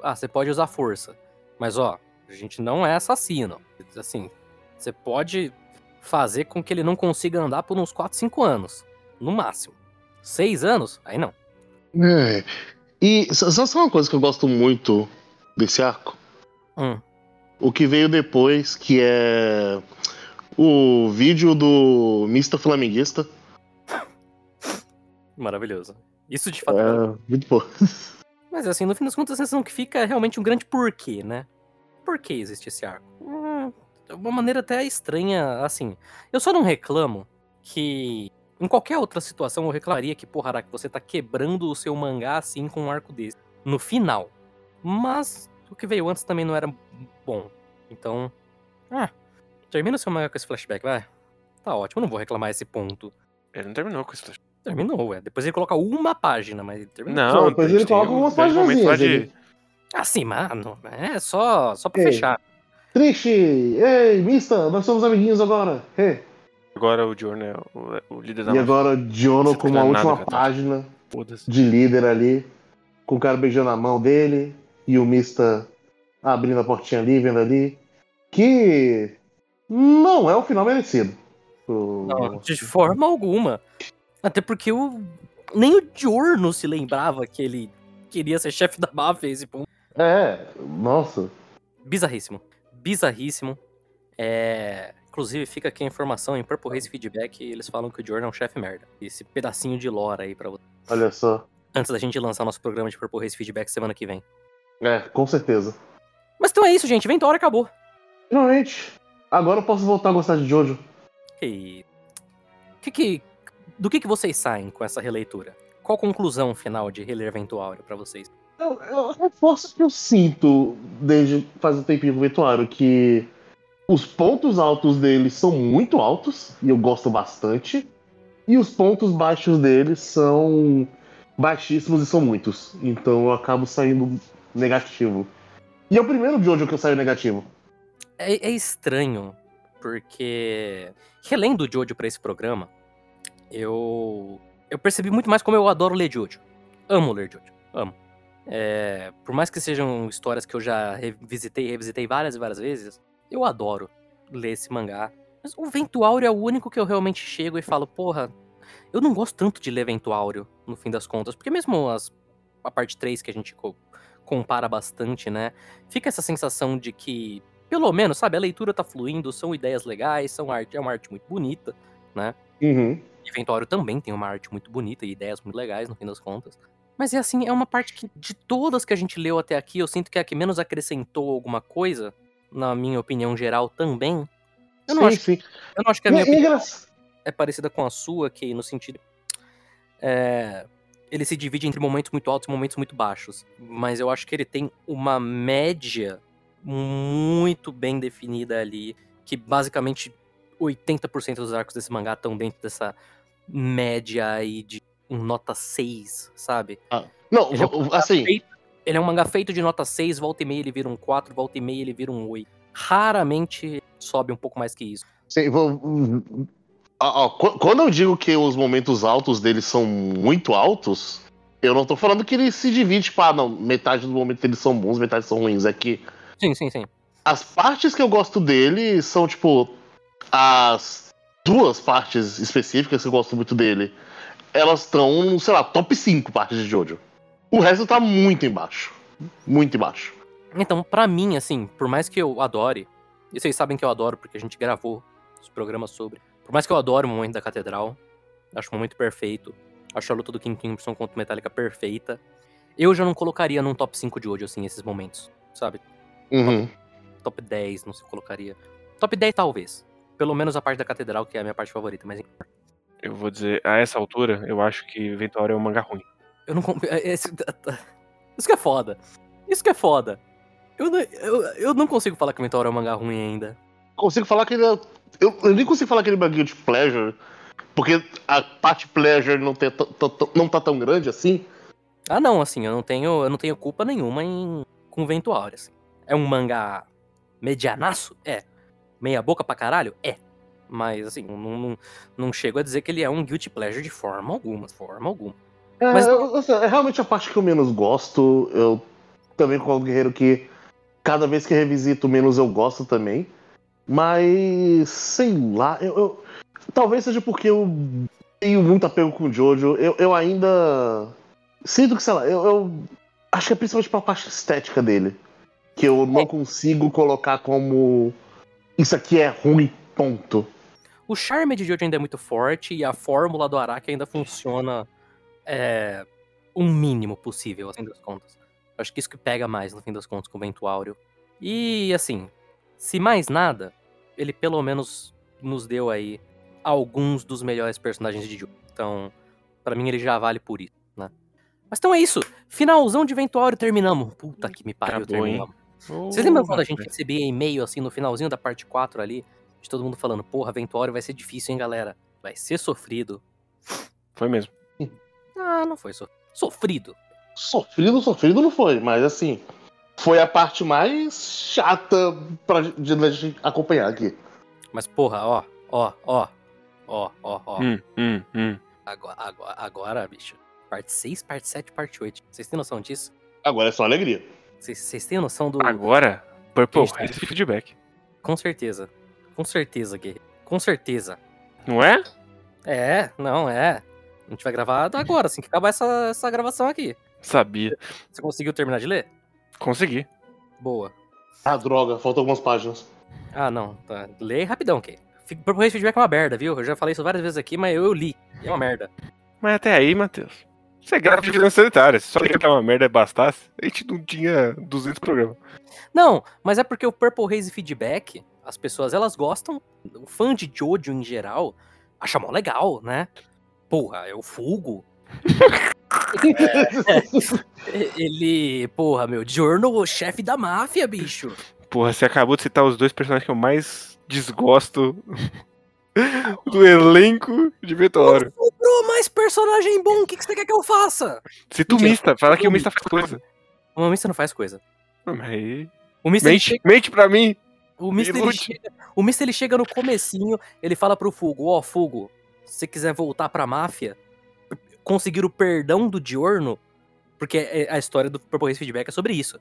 [0.04, 1.18] Ah, você pode usar força.
[1.58, 3.62] Mas ó, a gente não é assassino.
[3.98, 4.30] Assim,
[4.78, 5.54] você pode
[6.02, 8.86] fazer com que ele não consiga andar por uns 4, 5 anos.
[9.20, 9.74] No máximo.
[10.22, 11.00] 6 anos?
[11.06, 11.34] Aí não.
[12.02, 12.44] É.
[13.02, 15.08] E s- sabe uma coisa que eu gosto muito
[15.58, 16.16] desse arco?
[16.78, 17.00] Hum.
[17.60, 19.82] O que veio depois, que é
[20.58, 23.28] o vídeo do Mista Flamenguista.
[25.38, 25.96] Maravilhoso.
[26.30, 26.78] Isso de fato.
[26.78, 27.62] É, muito bom.
[28.52, 31.24] Mas assim, no fim das contas, a sensação que fica é realmente um grande porquê,
[31.24, 31.46] né?
[32.06, 33.06] Por que existe esse arco?
[33.22, 33.72] Hum,
[34.08, 35.96] de uma maneira até estranha, assim.
[36.34, 37.28] Eu só não reclamo
[37.62, 38.32] que.
[38.60, 42.38] Em qualquer outra situação, eu reclamaria que, porra, Araki, você tá quebrando o seu mangá
[42.38, 43.38] assim com um arco desse.
[43.64, 44.30] No final.
[44.84, 46.68] Mas o que veio antes também não era
[47.26, 47.50] bom.
[47.90, 48.32] Então.
[48.92, 49.10] Ah.
[49.72, 51.06] Termina o seu mangá com esse flashback, vai.
[51.64, 53.14] Tá ótimo, eu não vou reclamar esse ponto.
[53.54, 54.40] Ele não terminou com esse flash.
[54.64, 55.22] Terminou, ué.
[55.22, 57.24] Depois ele coloca uma página, mas ele terminou.
[57.24, 59.06] Não, depois ele coloca um umas grande momento lá paginazinhas, de.
[59.06, 59.40] ele-
[59.94, 62.12] Assim, mano, é só, só pra Ei.
[62.12, 62.40] fechar.
[62.94, 63.30] Triste!
[63.30, 65.82] Ei, Mista, nós somos amiguinhos agora.
[65.98, 66.24] Hey.
[66.80, 68.62] Agora o Jorno é o, o líder da E máfia.
[68.62, 70.26] agora Diono Você com uma nada, última Katana.
[70.42, 70.86] página
[71.46, 72.48] de líder ali,
[73.06, 74.56] com o cara beijando a mão dele
[74.88, 75.68] e o Mista
[76.24, 77.78] abrindo a portinha ali, vendo ali.
[78.32, 79.14] Que
[79.68, 81.14] não é o final merecido.
[81.68, 83.60] Não, de forma alguma.
[84.24, 85.02] Até porque o,
[85.54, 87.70] nem o Diorno se lembrava que ele
[88.10, 89.68] queria ser chefe da máfia esse ponto.
[89.98, 91.30] É, nossa.
[91.84, 92.40] Bizarríssimo.
[92.72, 93.58] Bizarríssimo.
[94.18, 94.94] É...
[95.20, 98.30] Inclusive, fica aqui a informação em Purple Race Feedback, eles falam que o Diorno é
[98.30, 98.88] um chefe merda.
[99.02, 100.64] Esse pedacinho de lore aí pra você.
[100.90, 101.46] Olha só.
[101.76, 104.24] Antes da gente lançar nosso programa de Purple Race Feedback semana que vem.
[104.80, 105.76] É, com certeza.
[106.40, 107.06] Mas então é isso, gente.
[107.06, 107.68] Ventura acabou.
[108.30, 108.94] Finalmente,
[109.30, 110.80] agora eu posso voltar a gostar de Jojo.
[111.42, 111.86] E...
[112.82, 113.22] Que que...
[113.78, 115.54] Do que, que vocês saem com essa releitura?
[115.84, 118.32] Qual a conclusão final de reler Ventuário pra vocês?
[118.58, 123.28] Eu, eu reforço que eu sinto desde faz um tempinho com o Vetuário que
[123.90, 127.90] os pontos altos dele são muito altos e eu gosto bastante.
[128.48, 130.88] E os pontos baixos dele são
[131.36, 132.76] baixíssimos e são muitos.
[132.84, 134.22] Então eu acabo saindo
[134.54, 135.26] negativo.
[135.90, 137.44] E é o primeiro Jojo que eu saio negativo.
[138.20, 139.36] É, é estranho,
[139.82, 140.92] porque
[141.28, 142.70] relendo Jojo pra esse programa,
[143.52, 146.40] eu eu percebi muito mais como eu adoro ler Jojo.
[146.88, 147.96] Amo ler Jojo, amo.
[148.46, 153.02] É, por mais que sejam histórias que eu já revisitei revisitei várias e várias vezes,
[153.30, 153.90] eu adoro
[154.32, 155.12] ler esse mangá.
[155.44, 158.32] Mas o Ventuário é o único que eu realmente chego e falo, porra,
[158.92, 162.12] eu não gosto tanto de ler Ventuário, no fim das contas, porque mesmo as,
[162.64, 163.76] a parte 3 que a gente co-
[164.26, 165.52] compara bastante, né,
[165.90, 170.32] fica essa sensação de que pelo menos, sabe, a leitura tá fluindo, são ideias legais,
[170.32, 171.76] são arte, é uma arte muito bonita,
[172.62, 173.00] Uhum.
[173.24, 176.20] e Inventório também tem uma arte muito bonita e ideias muito legais, no fim das
[176.20, 176.58] contas.
[176.98, 179.80] Mas é assim, é uma parte que, de todas que a gente leu até aqui,
[179.80, 182.14] eu sinto que é a que menos acrescentou alguma coisa,
[182.52, 184.28] na minha opinião geral também.
[184.88, 185.40] Eu não, sim, acho, sim.
[185.76, 186.60] eu não acho que a E- minha e opinião
[187.26, 189.00] é parecida com a sua, que no sentido.
[190.02, 190.66] é,
[191.12, 193.46] ele se divide entre momentos muito altos e momentos muito baixos.
[193.58, 196.22] Mas eu acho que ele tem uma média
[196.64, 198.96] muito bem definida ali.
[199.26, 200.14] Que basicamente
[200.60, 202.96] 80% dos arcos desse mangá estão dentro dessa
[203.48, 206.80] média aí de um nota 6, sabe?
[207.32, 208.42] Não, Ele é v- assim,
[208.90, 211.32] Ele é um mangá feito de nota 6, volta e meia ele vira um 4,
[211.32, 212.48] volta e meia ele vira um 8.
[212.74, 215.06] Raramente sobe um pouco mais que isso.
[215.28, 215.80] Sim, vou-
[217.38, 221.22] qu- quando eu digo que os momentos altos dele são muito altos,
[221.62, 224.58] eu não tô falando que ele se divide, tipo, ah, não, metade dos momentos deles
[224.58, 225.66] são bons, metade são ruins.
[225.66, 226.00] É que
[226.40, 226.84] Sim, sim, sim.
[227.24, 229.70] as partes que eu gosto dele são, tipo,
[230.32, 231.10] as
[231.46, 233.94] duas partes específicas que eu gosto muito dele.
[234.52, 236.98] Elas estão, sei lá, top 5 partes de Jojo.
[237.52, 238.94] O resto tá muito embaixo.
[239.46, 240.14] Muito embaixo.
[240.56, 242.88] Então, pra mim, assim, por mais que eu adore,
[243.34, 245.04] e vocês sabem que eu adoro porque a gente gravou
[245.42, 247.98] os programas sobre, por mais que eu adore o momento da catedral,
[248.56, 249.54] acho o momento perfeito,
[249.94, 252.20] acho a luta do King Crimson contra o Metallica perfeita,
[252.78, 255.80] eu já não colocaria num top 5 de hoje, assim, esses momentos, sabe?
[256.32, 256.68] Uhum.
[257.24, 258.56] Top 10, não se colocaria.
[259.00, 259.86] Top 10 talvez.
[260.18, 262.22] Pelo menos a parte da catedral, que é a minha parte favorita, mas
[263.02, 266.02] Eu vou dizer, a essa altura, eu acho que Ventório é um mangá ruim.
[266.50, 266.62] Eu não.
[266.62, 267.32] com- é- esse-
[268.38, 268.98] Isso que é foda.
[269.48, 270.20] Isso que é foda.
[270.78, 273.58] Eu não, eu, eu não consigo falar que o Mentor é um mangá ruim ainda.
[273.96, 274.80] Consigo falar que ele é.
[275.20, 277.14] Eu, eu nem consigo falar que ele é guilty pleasure,
[277.76, 279.72] porque a parte pleasure não, tem,
[280.36, 281.46] não tá tão grande assim.
[282.10, 284.66] Ah, não, assim, eu não tenho, eu não tenho culpa nenhuma em
[285.28, 285.72] Áureo, assim.
[286.08, 286.86] É um mangá
[287.42, 288.16] medianaço?
[288.26, 288.44] É.
[289.00, 289.94] Meia boca pra caralho?
[290.02, 290.16] É.
[290.68, 291.78] Mas, assim, não, não,
[292.18, 295.08] não chego a dizer que ele é um guilty pleasure de forma alguma, de forma
[295.10, 295.36] alguma.
[295.80, 298.50] É, Mas- eu- assim, é realmente a parte que eu menos gosto.
[298.54, 298.82] Eu
[299.38, 300.48] também com o Guerreiro que
[301.04, 303.26] cada vez que revisito, menos eu gosto também.
[303.88, 306.24] Mas, sei lá, eu, eu-
[306.74, 307.68] talvez seja porque eu
[308.40, 309.76] tenho muito apego com o Jojo.
[309.78, 311.08] Eu, eu ainda
[311.66, 312.72] sinto que, sei lá, eu, eu
[313.32, 315.16] acho que é principalmente pela parte estética dele.
[315.76, 318.14] Que eu não consigo colocar como
[318.78, 320.46] isso aqui é ruim, ponto.
[321.08, 324.86] O charme de Jojo ainda é muito forte e a fórmula do Araki ainda funciona
[325.50, 326.06] é,
[326.54, 328.38] o mínimo possível, fim das contas.
[328.78, 330.96] Acho que isso que pega mais, no fim das contas, com o Vento Áureo.
[331.42, 332.30] E, assim,
[332.78, 333.74] se mais nada,
[334.16, 336.22] ele pelo menos nos deu aí
[336.64, 338.54] alguns dos melhores personagens de Jojo.
[338.72, 339.12] Então,
[339.64, 341.10] pra mim, ele já vale por isso, né?
[341.70, 342.22] Mas então é isso.
[342.48, 344.14] Finalzão de Vento Áureo, terminamos.
[344.14, 345.56] Puta que me pariu, Acabou, terminamos.
[345.80, 349.26] Vocês lembram quando a gente recebia e-mail assim no finalzinho da parte 4 ali?
[349.62, 351.98] De todo mundo falando, porra, Ventório vai ser difícil, hein, galera?
[352.22, 353.22] Vai ser sofrido.
[354.16, 354.59] Foi mesmo.
[355.40, 356.08] Ah, não foi so...
[356.34, 356.96] sofrido.
[357.36, 359.42] Sofrido, sofrido não foi, mas assim,
[359.98, 361.14] foi a parte mais
[361.54, 364.16] chata pra de de gente acompanhar aqui.
[364.72, 366.28] Mas, porra, ó, ó, ó,
[366.88, 367.62] ó, ó, ó.
[367.62, 368.58] Hum, hum, hum.
[368.86, 370.36] Agora, agora, agora, bicho.
[370.70, 372.22] Parte 6, parte 7, parte 8.
[372.30, 373.12] Vocês têm noção disso?
[373.44, 374.24] Agora é só alegria.
[374.60, 375.66] Vocês, têm noção do.
[375.66, 376.24] Agora,
[376.54, 376.86] Purple.
[376.98, 377.76] Race feedback.
[378.22, 378.90] Com certeza.
[379.36, 380.18] Com certeza, Gui.
[380.44, 381.18] Com certeza.
[381.66, 382.04] Não é?
[382.66, 383.82] É, não, é.
[384.30, 386.96] A gente vai gravar agora, assim que acabar essa, essa gravação aqui.
[387.20, 387.76] Sabia.
[388.12, 389.08] Você conseguiu terminar de ler?
[389.58, 390.06] Consegui.
[390.60, 390.94] Boa.
[391.44, 392.88] Ah, droga, faltam algumas páginas.
[393.34, 393.76] Ah, não.
[393.88, 394.08] Tá.
[394.20, 395.00] Lê rapidão, Kay.
[395.30, 396.58] Haze Feedback é uma merda, viu?
[396.58, 398.16] Eu já falei isso várias vezes aqui, mas eu, eu li.
[398.44, 398.90] É uma merda.
[399.42, 400.46] Mas até aí, Matheus.
[400.80, 402.00] Você grava de vigilância sanitária.
[402.00, 405.38] Se só ligar pra uma merda e bastasse, a gente não tinha 200 programas.
[405.94, 409.62] Não, mas é porque o Purple Haze Feedback, as pessoas, elas gostam.
[409.96, 411.56] O fã de Jojo em geral
[412.00, 413.08] acha mó legal, né?
[413.70, 414.84] Porra, é o Fugo.
[416.24, 416.36] E-
[418.04, 421.32] Ele, porra, meu, Giorno, o chefe da máfia, bicho.
[421.70, 424.96] Porra, você acabou de citar os dois personagens que eu mais desgosto
[426.46, 428.34] do elenco de Vitória.
[428.36, 431.22] Sobrou mais personagem bom, o que, que você quer que eu faça?
[431.52, 431.80] Cita o.
[431.80, 433.22] Mista, fala que o Mista faz coisa.
[433.76, 434.60] O Mista não faz coisa.
[435.06, 435.68] Mas.
[436.04, 437.36] O Mista, ele Mente, chega, mente pra mim.
[437.78, 442.10] o Mista, chega, o Mista, ele chega no comecinho, ele fala pro Fugo, ó, Fugo,
[442.50, 443.98] se você quiser voltar pra máfia,
[444.84, 446.58] conseguir o perdão do Diorno,
[447.18, 449.40] porque é- a história do Purple Haze Feedback é sobre isso.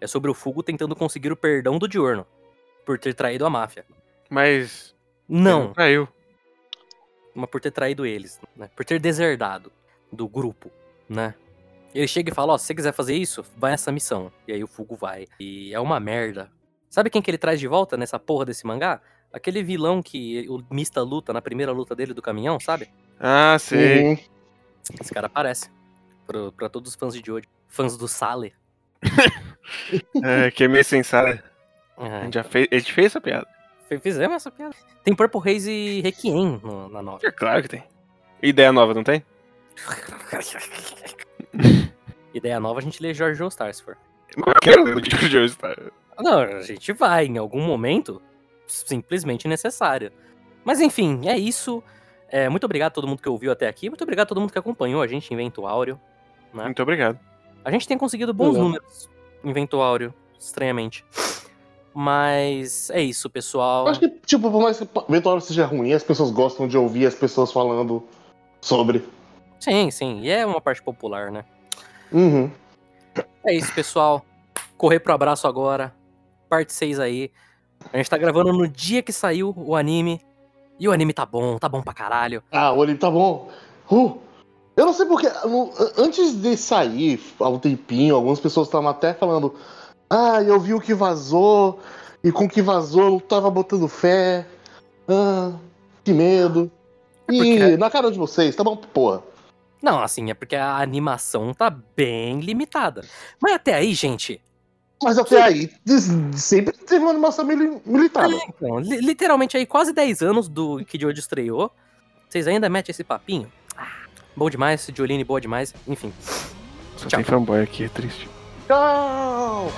[0.00, 2.26] É sobre o Fugo tentando conseguir o perdão do Diorno,
[2.84, 3.84] por ter traído a máfia.
[4.30, 4.94] Mas...
[5.28, 6.08] ele Não, Traiu.
[7.34, 8.68] mas por ter traído eles, né?
[8.76, 9.72] Por ter deserdado
[10.12, 10.70] do grupo,
[11.08, 11.34] né?
[11.94, 14.32] Ele chega e fala, ó, se você quiser fazer isso, vai nessa missão.
[14.48, 15.26] E aí o Fugo vai.
[15.38, 16.50] E é uma merda.
[16.90, 19.00] Sabe quem que ele traz de volta nessa porra desse mangá?
[19.34, 22.88] Aquele vilão que o Mista luta na primeira luta dele do caminhão, sabe?
[23.18, 24.04] Ah, sei.
[24.12, 24.18] Uhum.
[25.00, 25.68] Esse cara aparece.
[26.26, 27.46] Pro, pra todos os fãs de Jojo.
[27.68, 28.54] Fãs do Sale.
[30.22, 31.42] É, que é meio sensado.
[31.96, 33.46] A É, gente já fez, a gente fez essa piada.
[34.02, 34.74] fizemos essa piada.
[35.02, 37.20] Tem Purple Haze e Requiem no- na nova.
[37.26, 37.82] É claro que tem.
[38.42, 39.24] Ideia nova, não tem?
[42.34, 43.96] Ideia nova, a gente lê George Joestar, se for.
[44.36, 45.76] Eu quero ler o Jojo Joestar.
[46.18, 48.20] Não, a gente vai, em algum momento,
[48.66, 50.12] simplesmente necessário.
[50.64, 51.82] Mas enfim, é isso.
[52.28, 53.88] É, muito obrigado a todo mundo que ouviu até aqui.
[53.88, 56.00] Muito obrigado a todo mundo que acompanhou a gente em Vento Áureo.
[56.52, 56.64] Né?
[56.64, 57.18] Muito obrigado.
[57.64, 58.62] A gente tem conseguido bons Legal.
[58.64, 59.10] números
[59.42, 61.04] em Vento Áureo, estranhamente.
[61.94, 63.86] Mas é isso, pessoal.
[63.86, 67.06] Acho que, tipo, por mais que o eventual seja ruim, as pessoas gostam de ouvir
[67.06, 68.02] as pessoas falando
[68.60, 69.04] sobre.
[69.60, 70.20] Sim, sim.
[70.20, 71.44] E é uma parte popular, né?
[72.10, 72.50] Uhum.
[73.46, 74.24] É isso, pessoal.
[74.76, 75.94] Correr pro abraço agora.
[76.48, 77.30] Parte 6 aí.
[77.92, 80.20] A gente tá gravando no dia que saiu o anime.
[80.78, 82.42] E o anime tá bom, tá bom pra caralho.
[82.50, 83.48] Ah, o anime tá bom.
[83.90, 84.18] Uh,
[84.76, 85.28] eu não sei porque.
[85.96, 89.54] antes de sair, há um tempinho, algumas pessoas estavam até falando.
[90.10, 91.78] Ah, eu vi o que vazou.
[92.22, 94.46] E com o que vazou, eu não tava botando fé.
[95.08, 95.52] Ah,
[96.02, 96.70] que medo.
[97.30, 99.22] E porque- na cara de vocês, tá bom, porra.
[99.82, 103.02] Não, assim, é porque a animação tá bem limitada.
[103.40, 104.40] Mas até aí, gente.
[105.04, 105.70] Mas até aí,
[106.32, 108.34] sempre teve uma animação mili- militada.
[108.48, 111.70] Então, li- literalmente aí, quase 10 anos do que de hoje estreou.
[112.28, 113.46] Vocês ainda metem esse papinho?
[113.76, 113.86] Ah,
[114.34, 115.72] bom demais, Jolene boa demais.
[115.86, 116.12] Enfim.
[116.96, 117.18] Só Tchau.
[117.18, 118.28] tem fanboy aqui, é triste.
[118.66, 119.70] Tchau!